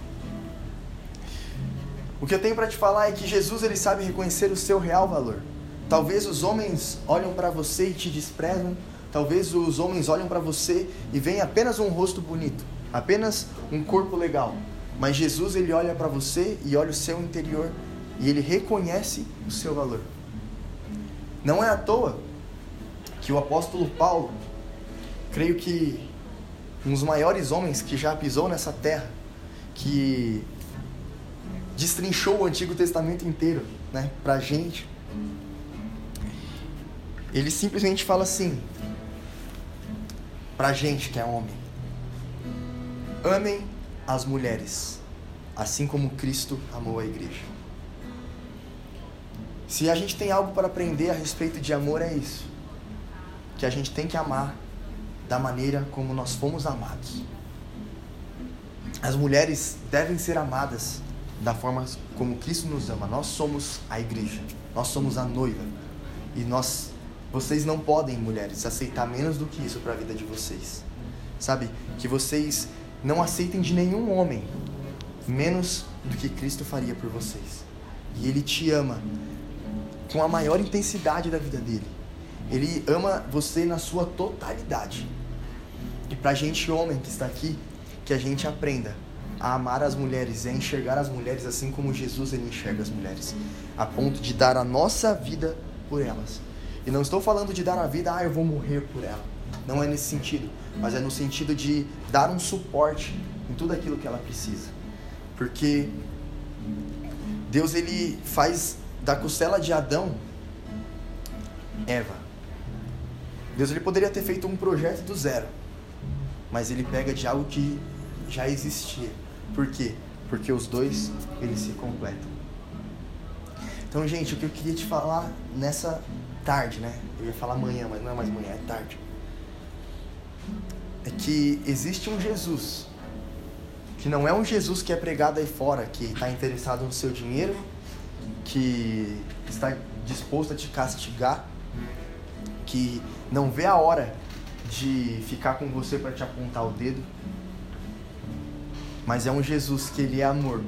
O 2.22 2.28
que 2.28 2.36
eu 2.36 2.40
tenho 2.40 2.56
para 2.56 2.68
te 2.68 2.76
falar 2.76 3.10
é 3.10 3.12
que 3.14 3.26
Jesus 3.26 3.64
ele 3.64 3.78
sabe 3.78 4.04
reconhecer 4.04 4.52
o 4.52 4.56
seu 4.56 4.78
real 4.78 5.08
valor. 5.08 5.42
Talvez 5.88 6.26
os 6.26 6.44
homens 6.44 7.00
olham 7.08 7.34
para 7.34 7.50
você 7.50 7.90
e 7.90 7.94
te 7.94 8.10
desprezam. 8.10 8.76
Talvez 9.12 9.56
os 9.56 9.80
homens 9.80 10.10
olham 10.10 10.28
para 10.28 10.40
você 10.40 10.88
e 11.12 11.20
veem 11.20 11.42
apenas 11.42 11.80
um 11.80 11.88
rosto 11.88 12.22
bonito, 12.22 12.64
apenas 12.94 13.48
um 13.72 13.84
corpo 13.84 14.16
legal. 14.16 14.54
Mas 15.00 15.16
Jesus 15.16 15.56
ele 15.56 15.72
olha 15.72 15.96
para 15.96 16.08
você 16.08 16.58
e 16.66 16.76
olha 16.76 16.92
o 16.92 16.94
seu 16.94 17.20
interior 17.20 17.72
e 18.20 18.30
ele 18.30 18.42
reconhece 18.42 19.26
o 19.48 19.52
seu 19.52 19.74
valor. 19.74 20.02
Não 21.44 21.64
é 21.64 21.70
à 21.70 21.78
toa 21.78 22.20
que 23.22 23.32
o 23.32 23.38
apóstolo 23.38 23.90
Paulo, 23.92 24.30
creio 25.32 25.56
que 25.56 26.00
um 26.86 26.92
dos 26.92 27.04
maiores 27.04 27.52
homens 27.52 27.82
que 27.82 27.98
já 27.98 28.16
pisou 28.16 28.50
nessa 28.50 28.72
terra, 28.72 29.10
que 29.74 30.44
destrinchou 31.80 32.42
o 32.42 32.46
Antigo 32.46 32.76
Testamento 32.76 33.26
inteiro, 33.26 33.65
né, 33.94 34.12
pra 34.22 34.38
gente. 34.38 34.86
Ele 37.34 37.50
simplesmente 37.50 38.04
fala 38.04 38.24
assim, 38.24 38.62
pra 40.58 40.74
gente 40.74 41.10
que 41.10 41.18
é 41.18 41.24
homem: 41.24 41.56
Amem 43.24 43.65
as 44.06 44.26
mulheres, 44.26 45.00
assim 45.56 45.88
como 45.88 46.10
Cristo 46.12 46.60
amou 46.74 47.00
a 47.00 47.06
igreja. 47.06 47.48
Se 49.65 49.89
a 49.89 49.96
gente 49.96 50.18
tem 50.18 50.32
algo 50.32 50.52
para 50.52 50.68
aprender 50.68 51.12
a 51.12 51.13
respeito 51.13 51.62
de 51.62 51.72
amor, 51.72 52.02
é 52.02 52.12
isso. 52.13 52.44
Que 53.58 53.65
a 53.65 53.70
gente 53.70 53.92
tem 53.92 54.06
que 54.08 54.18
amar 54.18 54.54
da 55.30 55.39
maneira 55.39 55.88
como 55.92 56.13
nós 56.13 56.34
fomos 56.36 56.65
amados. 56.65 57.22
As 59.02 59.15
mulheres 59.15 59.78
devem 59.92 60.18
ser 60.18 60.38
amadas 60.38 61.02
da 61.41 61.54
forma 61.54 61.86
como 62.17 62.38
Cristo 62.38 62.67
nos 62.67 62.89
ama. 62.89 63.08
Nós 63.08 63.28
somos 63.28 63.80
a 63.89 63.99
igreja, 63.99 64.41
nós 64.75 64.88
somos 64.88 65.17
a 65.17 65.23
noiva. 65.23 65.63
E 66.36 66.41
nós, 66.41 66.91
vocês 67.32 67.65
não 67.65 67.80
podem, 67.80 68.17
mulheres, 68.17 68.65
aceitar 68.65 69.08
menos 69.08 69.38
do 69.38 69.45
que 69.45 69.65
isso 69.65 69.80
para 69.80 69.93
a 69.93 69.95
vida 69.95 70.13
de 70.13 70.23
vocês. 70.23 70.84
Sabe? 71.39 71.69
Que 71.97 72.08
vocês 72.08 72.67
não 73.04 73.21
aceitem 73.21 73.62
de 73.62 73.73
nenhum 73.73 74.12
homem 74.12 74.43
menos 75.28 75.86
do 76.04 76.17
que 76.17 76.28
Cristo 76.28 76.65
faria 76.65 76.93
por 76.95 77.10
vocês. 77.10 77.63
E 78.15 78.28
Ele 78.28 78.41
te 78.41 78.69
ama 78.71 78.99
com 80.12 80.23
a 80.23 80.28
maior 80.28 80.60
intensidade 80.60 81.30
da 81.30 81.38
vida 81.38 81.58
dele. 81.58 81.86
Ele 82.52 82.84
ama 82.88 83.23
você 83.32 83.63
na 83.63 83.78
sua 83.78 84.06
totalidade. 84.06 85.08
E 86.10 86.15
pra 86.15 86.34
gente, 86.34 86.71
homem 86.71 86.97
que 86.97 87.10
está 87.10 87.25
aqui, 87.25 87.58
que 88.04 88.13
a 88.13 88.17
gente 88.17 88.47
aprenda 88.47 88.95
a 89.39 89.54
amar 89.54 89.82
as 89.82 89.95
mulheres 89.95 90.45
a 90.45 90.52
enxergar 90.52 90.97
as 90.97 91.08
mulheres 91.10 91.45
assim 91.45 91.71
como 91.71 91.93
Jesus 91.93 92.34
ele 92.34 92.47
enxerga 92.49 92.84
as 92.84 92.89
mulheres, 92.89 93.36
a 93.78 93.86
ponto 93.86 94.19
de 94.19 94.34
dar 94.34 94.58
a 94.58 94.63
nossa 94.63 95.13
vida 95.13 95.56
por 95.89 96.02
elas. 96.02 96.41
E 96.86 96.91
não 96.91 97.02
estou 97.02 97.21
falando 97.21 97.54
de 97.54 97.63
dar 97.63 97.78
a 97.78 97.88
vida, 97.88 98.13
ah, 98.13 98.23
eu 98.23 98.32
vou 98.32 98.43
morrer 98.43 98.82
por 98.82 99.04
ela. 99.04 99.23
Não 99.67 99.84
é 99.84 99.88
nesse 99.88 100.04
sentido, 100.04 100.49
mas 100.80 100.93
é 100.93 100.99
no 100.99 101.12
sentido 101.12 101.56
de 101.56 101.86
dar 102.12 102.30
um 102.30 102.39
suporte 102.39 103.17
em 103.49 103.54
tudo 103.54 103.73
aquilo 103.73 103.97
que 103.97 104.08
ela 104.08 104.17
precisa. 104.17 104.69
Porque 105.38 105.89
Deus 107.52 107.73
ele 107.73 108.19
faz 108.23 108.78
da 109.02 109.15
costela 109.15 109.60
de 109.60 109.71
Adão 109.71 110.15
Eva. 111.88 112.15
Deus 113.58 113.71
ele 113.71 113.80
poderia 113.80 114.10
ter 114.10 114.21
feito 114.21 114.47
um 114.47 114.56
projeto 114.56 115.04
do 115.04 115.15
zero, 115.15 115.47
mas 116.52 116.71
ele 116.71 116.84
pega 116.84 117.13
de 117.13 117.28
algo 117.28 117.45
que 117.45 117.80
já 118.30 118.47
existia. 118.47 119.10
Por 119.54 119.68
quê? 119.68 119.96
Porque 120.30 120.52
os 120.52 120.68
dois 120.68 121.12
eles 121.42 121.60
se 121.60 121.72
completam. 121.72 122.30
Então, 123.88 124.08
gente, 124.08 124.34
o 124.34 124.38
que 124.38 124.44
eu 124.44 124.50
queria 124.50 124.74
te 124.74 124.86
falar 124.86 125.32
nessa 125.56 126.02
tarde, 126.46 126.80
né? 126.80 126.94
Eu 127.20 127.26
ia 127.26 127.34
falar 127.34 127.56
amanhã, 127.56 127.88
mas 127.90 128.04
não 128.04 128.12
é 128.12 128.16
mais 128.16 128.30
manhã, 128.30 128.50
é 128.50 128.60
tarde. 128.68 129.00
É 131.06 131.10
que 131.10 131.62
existe 131.66 132.10
um 132.10 132.20
Jesus 132.20 132.88
que 134.00 134.08
não 134.08 134.28
é 134.28 134.34
um 134.34 134.46
Jesus 134.46 134.82
que 134.82 134.94
é 134.94 134.96
pregado 134.96 135.40
aí 135.40 135.46
fora, 135.46 135.86
que 135.86 136.06
está 136.06 136.30
interessado 136.30 136.86
no 136.86 136.92
seu 136.92 137.12
dinheiro, 137.12 137.56
que 138.46 139.22
está 139.50 139.76
disposto 140.06 140.54
a 140.54 140.56
te 140.56 140.68
castigar, 140.70 141.46
que 142.66 143.02
não 143.32 143.52
vê 143.52 143.66
a 143.66 143.76
hora 143.76 144.16
de 144.70 145.22
ficar 145.28 145.56
com 145.56 145.68
você 145.68 145.98
para 145.98 146.12
te 146.12 146.24
apontar 146.24 146.66
o 146.66 146.72
dedo, 146.72 147.04
mas 149.10 149.26
é 149.26 149.32
um 149.32 149.41
Jesus 149.41 149.89
que 149.89 150.04
ele 150.04 150.22
é 150.22 150.24
amor 150.24 150.62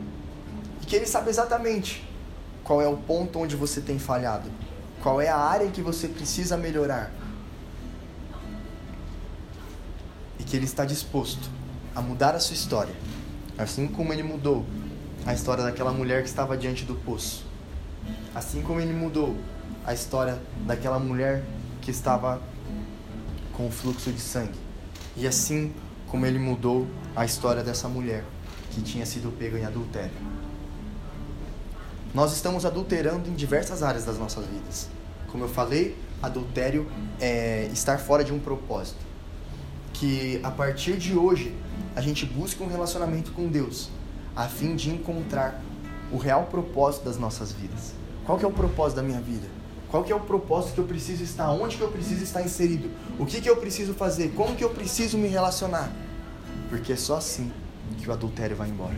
e 0.81 0.85
que 0.87 0.95
ele 0.95 1.05
sabe 1.05 1.29
exatamente 1.29 2.03
qual 2.63 2.81
é 2.81 2.87
o 2.87 2.97
ponto 2.97 3.37
onde 3.37 3.55
você 3.55 3.79
tem 3.79 3.99
falhado, 3.99 4.49
qual 4.99 5.21
é 5.21 5.29
a 5.29 5.37
área 5.37 5.69
que 5.69 5.79
você 5.79 6.07
precisa 6.07 6.57
melhorar. 6.57 7.11
E 10.39 10.43
que 10.43 10.55
ele 10.55 10.65
está 10.65 10.85
disposto 10.85 11.51
a 11.93 12.01
mudar 12.01 12.33
a 12.33 12.39
sua 12.39 12.55
história, 12.55 12.95
assim 13.59 13.87
como 13.87 14.11
ele 14.11 14.23
mudou 14.23 14.65
a 15.23 15.35
história 15.35 15.63
daquela 15.63 15.91
mulher 15.91 16.23
que 16.23 16.29
estava 16.29 16.57
diante 16.57 16.83
do 16.83 16.95
poço. 16.95 17.45
Assim 18.33 18.63
como 18.63 18.81
ele 18.81 18.91
mudou 18.91 19.37
a 19.85 19.93
história 19.93 20.41
daquela 20.65 20.97
mulher 20.97 21.43
que 21.79 21.91
estava 21.91 22.41
com 23.53 23.67
o 23.67 23.71
fluxo 23.71 24.11
de 24.11 24.19
sangue. 24.19 24.57
E 25.15 25.27
assim 25.27 25.75
como 26.11 26.25
ele 26.25 26.37
mudou 26.37 26.85
a 27.15 27.23
história 27.23 27.63
dessa 27.63 27.87
mulher 27.87 28.25
que 28.71 28.81
tinha 28.81 29.05
sido 29.05 29.31
pega 29.31 29.57
em 29.57 29.63
adultério. 29.63 30.11
Nós 32.13 32.33
estamos 32.33 32.65
adulterando 32.65 33.29
em 33.29 33.33
diversas 33.33 33.81
áreas 33.81 34.03
das 34.03 34.19
nossas 34.19 34.45
vidas. 34.45 34.89
Como 35.31 35.45
eu 35.45 35.47
falei, 35.47 35.97
adultério 36.21 36.85
é 37.17 37.69
estar 37.71 37.97
fora 37.97 38.25
de 38.25 38.33
um 38.33 38.39
propósito. 38.39 38.99
Que 39.93 40.41
a 40.43 40.51
partir 40.51 40.97
de 40.97 41.15
hoje 41.15 41.55
a 41.95 42.01
gente 42.01 42.25
busque 42.25 42.61
um 42.61 42.67
relacionamento 42.67 43.31
com 43.31 43.47
Deus, 43.47 43.89
a 44.35 44.49
fim 44.49 44.75
de 44.75 44.89
encontrar 44.89 45.61
o 46.11 46.17
real 46.17 46.43
propósito 46.47 47.05
das 47.05 47.17
nossas 47.17 47.53
vidas. 47.53 47.93
Qual 48.25 48.37
que 48.37 48.43
é 48.43 48.47
o 48.47 48.51
propósito 48.51 48.97
da 48.97 49.03
minha 49.03 49.21
vida? 49.21 49.47
Qual 49.91 50.05
que 50.05 50.11
é 50.13 50.15
o 50.15 50.21
propósito 50.21 50.75
que 50.75 50.79
eu 50.79 50.85
preciso 50.85 51.21
estar? 51.21 51.51
Onde 51.51 51.75
que 51.75 51.83
eu 51.83 51.91
preciso 51.91 52.23
estar 52.23 52.41
inserido? 52.41 52.89
O 53.19 53.25
que 53.25 53.41
que 53.41 53.49
eu 53.49 53.57
preciso 53.57 53.93
fazer? 53.93 54.29
Como 54.29 54.55
que 54.55 54.63
eu 54.63 54.69
preciso 54.69 55.17
me 55.17 55.27
relacionar? 55.27 55.91
Porque 56.69 56.93
é 56.93 56.95
só 56.95 57.17
assim 57.17 57.51
que 57.97 58.09
o 58.09 58.13
adultério 58.13 58.55
vai 58.55 58.69
embora. 58.69 58.95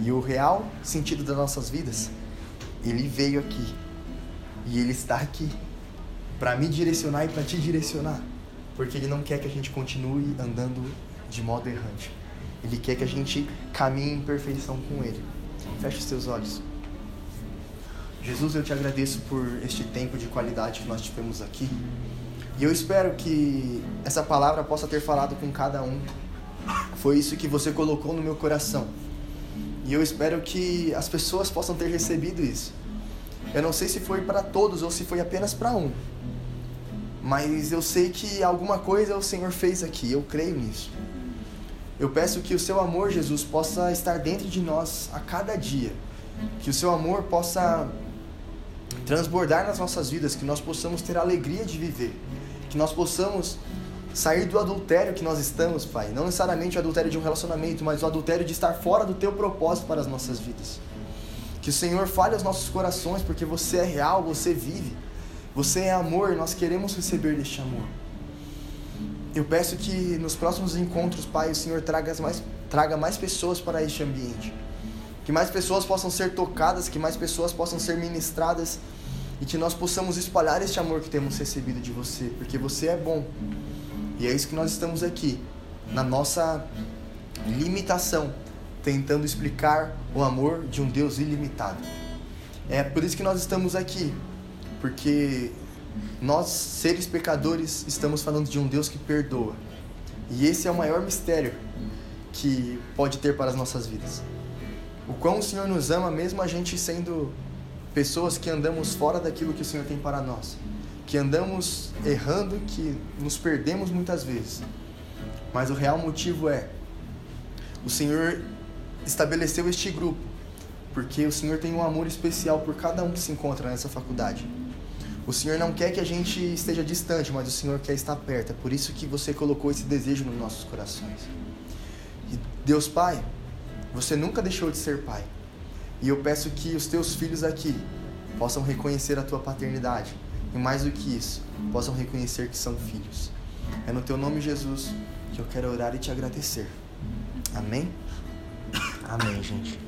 E 0.00 0.10
o 0.10 0.20
real 0.20 0.64
sentido 0.82 1.22
das 1.22 1.36
nossas 1.36 1.68
vidas, 1.68 2.10
ele 2.82 3.06
veio 3.06 3.40
aqui. 3.40 3.74
E 4.66 4.78
ele 4.78 4.92
está 4.92 5.16
aqui 5.16 5.50
para 6.38 6.56
me 6.56 6.66
direcionar 6.66 7.26
e 7.26 7.28
para 7.28 7.42
te 7.42 7.58
direcionar, 7.58 8.20
porque 8.74 8.96
ele 8.96 9.08
não 9.08 9.22
quer 9.22 9.38
que 9.38 9.46
a 9.46 9.50
gente 9.50 9.70
continue 9.70 10.34
andando 10.40 10.82
de 11.28 11.42
modo 11.42 11.68
errante. 11.68 12.10
Ele 12.64 12.78
quer 12.78 12.96
que 12.96 13.04
a 13.04 13.06
gente 13.06 13.46
caminhe 13.72 14.14
em 14.14 14.22
perfeição 14.22 14.78
com 14.88 15.04
ele. 15.04 15.22
Feche 15.80 15.98
os 15.98 16.06
teus 16.06 16.26
olhos. 16.26 16.62
Jesus, 18.24 18.54
eu 18.54 18.62
te 18.62 18.72
agradeço 18.72 19.18
por 19.28 19.44
este 19.64 19.82
tempo 19.82 20.16
de 20.16 20.26
qualidade 20.26 20.80
que 20.80 20.88
nós 20.88 21.00
tivemos 21.00 21.42
aqui. 21.42 21.68
E 22.56 22.62
eu 22.62 22.70
espero 22.70 23.14
que 23.14 23.82
essa 24.04 24.22
palavra 24.22 24.62
possa 24.62 24.86
ter 24.86 25.00
falado 25.00 25.34
com 25.34 25.50
cada 25.50 25.82
um. 25.82 26.00
Foi 26.96 27.18
isso 27.18 27.36
que 27.36 27.48
você 27.48 27.72
colocou 27.72 28.12
no 28.12 28.22
meu 28.22 28.36
coração. 28.36 28.86
E 29.84 29.92
eu 29.92 30.00
espero 30.00 30.40
que 30.40 30.94
as 30.94 31.08
pessoas 31.08 31.50
possam 31.50 31.74
ter 31.74 31.88
recebido 31.88 32.40
isso. 32.40 32.72
Eu 33.52 33.60
não 33.60 33.72
sei 33.72 33.88
se 33.88 33.98
foi 33.98 34.20
para 34.20 34.40
todos 34.40 34.82
ou 34.82 34.90
se 34.92 35.02
foi 35.02 35.18
apenas 35.18 35.52
para 35.52 35.72
um. 35.72 35.90
Mas 37.20 37.72
eu 37.72 37.82
sei 37.82 38.10
que 38.10 38.40
alguma 38.40 38.78
coisa 38.78 39.16
o 39.16 39.22
Senhor 39.22 39.50
fez 39.50 39.82
aqui. 39.82 40.12
Eu 40.12 40.22
creio 40.22 40.54
nisso. 40.54 40.92
Eu 41.98 42.10
peço 42.10 42.40
que 42.40 42.54
o 42.54 42.58
seu 42.58 42.80
amor, 42.80 43.10
Jesus, 43.10 43.42
possa 43.42 43.90
estar 43.90 44.18
dentro 44.18 44.48
de 44.48 44.60
nós 44.60 45.10
a 45.12 45.18
cada 45.18 45.56
dia. 45.56 45.92
Que 46.60 46.70
o 46.70 46.72
seu 46.72 46.92
amor 46.92 47.24
possa 47.24 47.88
transbordar 49.06 49.66
nas 49.66 49.78
nossas 49.78 50.10
vidas, 50.10 50.34
que 50.34 50.44
nós 50.44 50.60
possamos 50.60 51.02
ter 51.02 51.16
a 51.16 51.20
alegria 51.20 51.64
de 51.64 51.78
viver, 51.78 52.14
que 52.70 52.76
nós 52.76 52.92
possamos 52.92 53.58
sair 54.14 54.46
do 54.46 54.58
adultério 54.58 55.14
que 55.14 55.24
nós 55.24 55.38
estamos, 55.38 55.84
Pai. 55.84 56.10
Não 56.14 56.26
necessariamente 56.26 56.76
o 56.76 56.80
adultério 56.80 57.10
de 57.10 57.18
um 57.18 57.22
relacionamento, 57.22 57.82
mas 57.82 58.02
o 58.02 58.06
adultério 58.06 58.44
de 58.44 58.52
estar 58.52 58.74
fora 58.74 59.04
do 59.04 59.14
teu 59.14 59.32
propósito 59.32 59.86
para 59.86 60.00
as 60.00 60.06
nossas 60.06 60.38
vidas. 60.38 60.80
Que 61.60 61.70
o 61.70 61.72
Senhor 61.72 62.06
fale 62.06 62.34
aos 62.34 62.42
nossos 62.42 62.68
corações, 62.68 63.22
porque 63.22 63.44
você 63.44 63.78
é 63.78 63.84
real, 63.84 64.22
você 64.22 64.52
vive. 64.52 64.96
Você 65.54 65.80
é 65.80 65.92
amor, 65.92 66.34
nós 66.34 66.54
queremos 66.54 66.94
receber 66.94 67.36
deste 67.36 67.60
amor. 67.60 67.86
Eu 69.34 69.44
peço 69.44 69.76
que 69.76 70.18
nos 70.18 70.34
próximos 70.34 70.76
encontros, 70.76 71.24
Pai, 71.24 71.50
o 71.50 71.54
Senhor 71.54 71.80
traga 71.80 72.14
mais, 72.20 72.42
traga 72.68 72.96
mais 72.96 73.16
pessoas 73.16 73.60
para 73.60 73.82
este 73.82 74.02
ambiente. 74.02 74.52
Que 75.24 75.30
mais 75.30 75.50
pessoas 75.50 75.84
possam 75.84 76.10
ser 76.10 76.34
tocadas, 76.34 76.88
que 76.88 76.98
mais 76.98 77.16
pessoas 77.16 77.52
possam 77.52 77.78
ser 77.78 77.96
ministradas 77.96 78.78
e 79.40 79.44
que 79.44 79.56
nós 79.56 79.72
possamos 79.74 80.16
espalhar 80.16 80.62
este 80.62 80.80
amor 80.80 81.00
que 81.00 81.10
temos 81.10 81.38
recebido 81.38 81.80
de 81.80 81.92
você, 81.92 82.24
porque 82.38 82.58
você 82.58 82.88
é 82.88 82.96
bom. 82.96 83.24
E 84.18 84.26
é 84.26 84.32
isso 84.32 84.48
que 84.48 84.54
nós 84.54 84.72
estamos 84.72 85.02
aqui, 85.02 85.38
na 85.92 86.02
nossa 86.02 86.64
limitação, 87.46 88.32
tentando 88.82 89.24
explicar 89.24 89.96
o 90.14 90.22
amor 90.22 90.64
de 90.66 90.80
um 90.82 90.88
Deus 90.88 91.18
ilimitado. 91.18 91.78
É 92.68 92.82
por 92.82 93.02
isso 93.04 93.16
que 93.16 93.22
nós 93.22 93.40
estamos 93.40 93.76
aqui, 93.76 94.12
porque 94.80 95.52
nós, 96.20 96.48
seres 96.48 97.06
pecadores, 97.06 97.84
estamos 97.86 98.22
falando 98.22 98.48
de 98.48 98.58
um 98.58 98.66
Deus 98.66 98.88
que 98.88 98.98
perdoa. 98.98 99.54
E 100.30 100.46
esse 100.46 100.66
é 100.66 100.70
o 100.70 100.74
maior 100.74 101.00
mistério 101.02 101.52
que 102.32 102.80
pode 102.96 103.18
ter 103.18 103.36
para 103.36 103.50
as 103.50 103.56
nossas 103.56 103.86
vidas 103.86 104.22
o 105.08 105.14
quão 105.14 105.38
o 105.38 105.42
Senhor 105.42 105.66
nos 105.68 105.90
ama, 105.90 106.10
mesmo 106.10 106.40
a 106.42 106.46
gente 106.46 106.78
sendo 106.78 107.32
pessoas 107.94 108.38
que 108.38 108.48
andamos 108.48 108.94
fora 108.94 109.20
daquilo 109.20 109.52
que 109.52 109.62
o 109.62 109.64
Senhor 109.64 109.84
tem 109.84 109.98
para 109.98 110.20
nós, 110.20 110.56
que 111.06 111.18
andamos 111.18 111.90
errando, 112.04 112.58
que 112.66 112.96
nos 113.20 113.36
perdemos 113.36 113.90
muitas 113.90 114.24
vezes. 114.24 114.62
Mas 115.52 115.70
o 115.70 115.74
real 115.74 115.98
motivo 115.98 116.48
é: 116.48 116.68
o 117.84 117.90
Senhor 117.90 118.42
estabeleceu 119.04 119.68
este 119.68 119.90
grupo 119.90 120.32
porque 120.94 121.26
o 121.26 121.32
Senhor 121.32 121.58
tem 121.58 121.72
um 121.74 121.82
amor 121.82 122.06
especial 122.06 122.60
por 122.60 122.74
cada 122.74 123.02
um 123.02 123.10
que 123.10 123.18
se 123.18 123.32
encontra 123.32 123.68
nessa 123.70 123.88
faculdade. 123.88 124.46
O 125.26 125.32
Senhor 125.32 125.58
não 125.58 125.72
quer 125.72 125.92
que 125.92 126.00
a 126.00 126.04
gente 126.04 126.40
esteja 126.52 126.82
distante, 126.82 127.32
mas 127.32 127.48
o 127.48 127.50
Senhor 127.50 127.78
quer 127.78 127.94
estar 127.94 128.16
perto. 128.16 128.50
É 128.50 128.54
por 128.54 128.72
isso 128.72 128.92
que 128.92 129.06
você 129.06 129.32
colocou 129.32 129.70
esse 129.70 129.84
desejo 129.84 130.24
nos 130.24 130.38
nossos 130.38 130.64
corações. 130.64 131.20
E 132.30 132.38
Deus 132.64 132.88
Pai, 132.88 133.22
você 133.94 134.16
nunca 134.16 134.42
deixou 134.42 134.70
de 134.70 134.76
ser 134.76 135.02
Pai. 135.02 135.22
E 136.00 136.08
eu 136.08 136.18
peço 136.22 136.50
que 136.50 136.74
os 136.74 136.86
teus 136.86 137.14
filhos 137.14 137.44
aqui 137.44 137.74
possam 138.38 138.62
reconhecer 138.62 139.18
a 139.18 139.22
tua 139.22 139.38
paternidade. 139.38 140.14
E 140.54 140.58
mais 140.58 140.82
do 140.82 140.90
que 140.90 141.16
isso, 141.16 141.42
possam 141.70 141.94
reconhecer 141.94 142.48
que 142.48 142.56
são 142.56 142.76
filhos. 142.76 143.30
É 143.86 143.92
no 143.92 144.02
teu 144.02 144.16
nome, 144.16 144.40
Jesus, 144.40 144.90
que 145.32 145.38
eu 145.38 145.46
quero 145.50 145.70
orar 145.70 145.94
e 145.94 145.98
te 145.98 146.10
agradecer. 146.10 146.68
Amém? 147.54 147.90
Amém, 149.08 149.42
gente. 149.42 149.78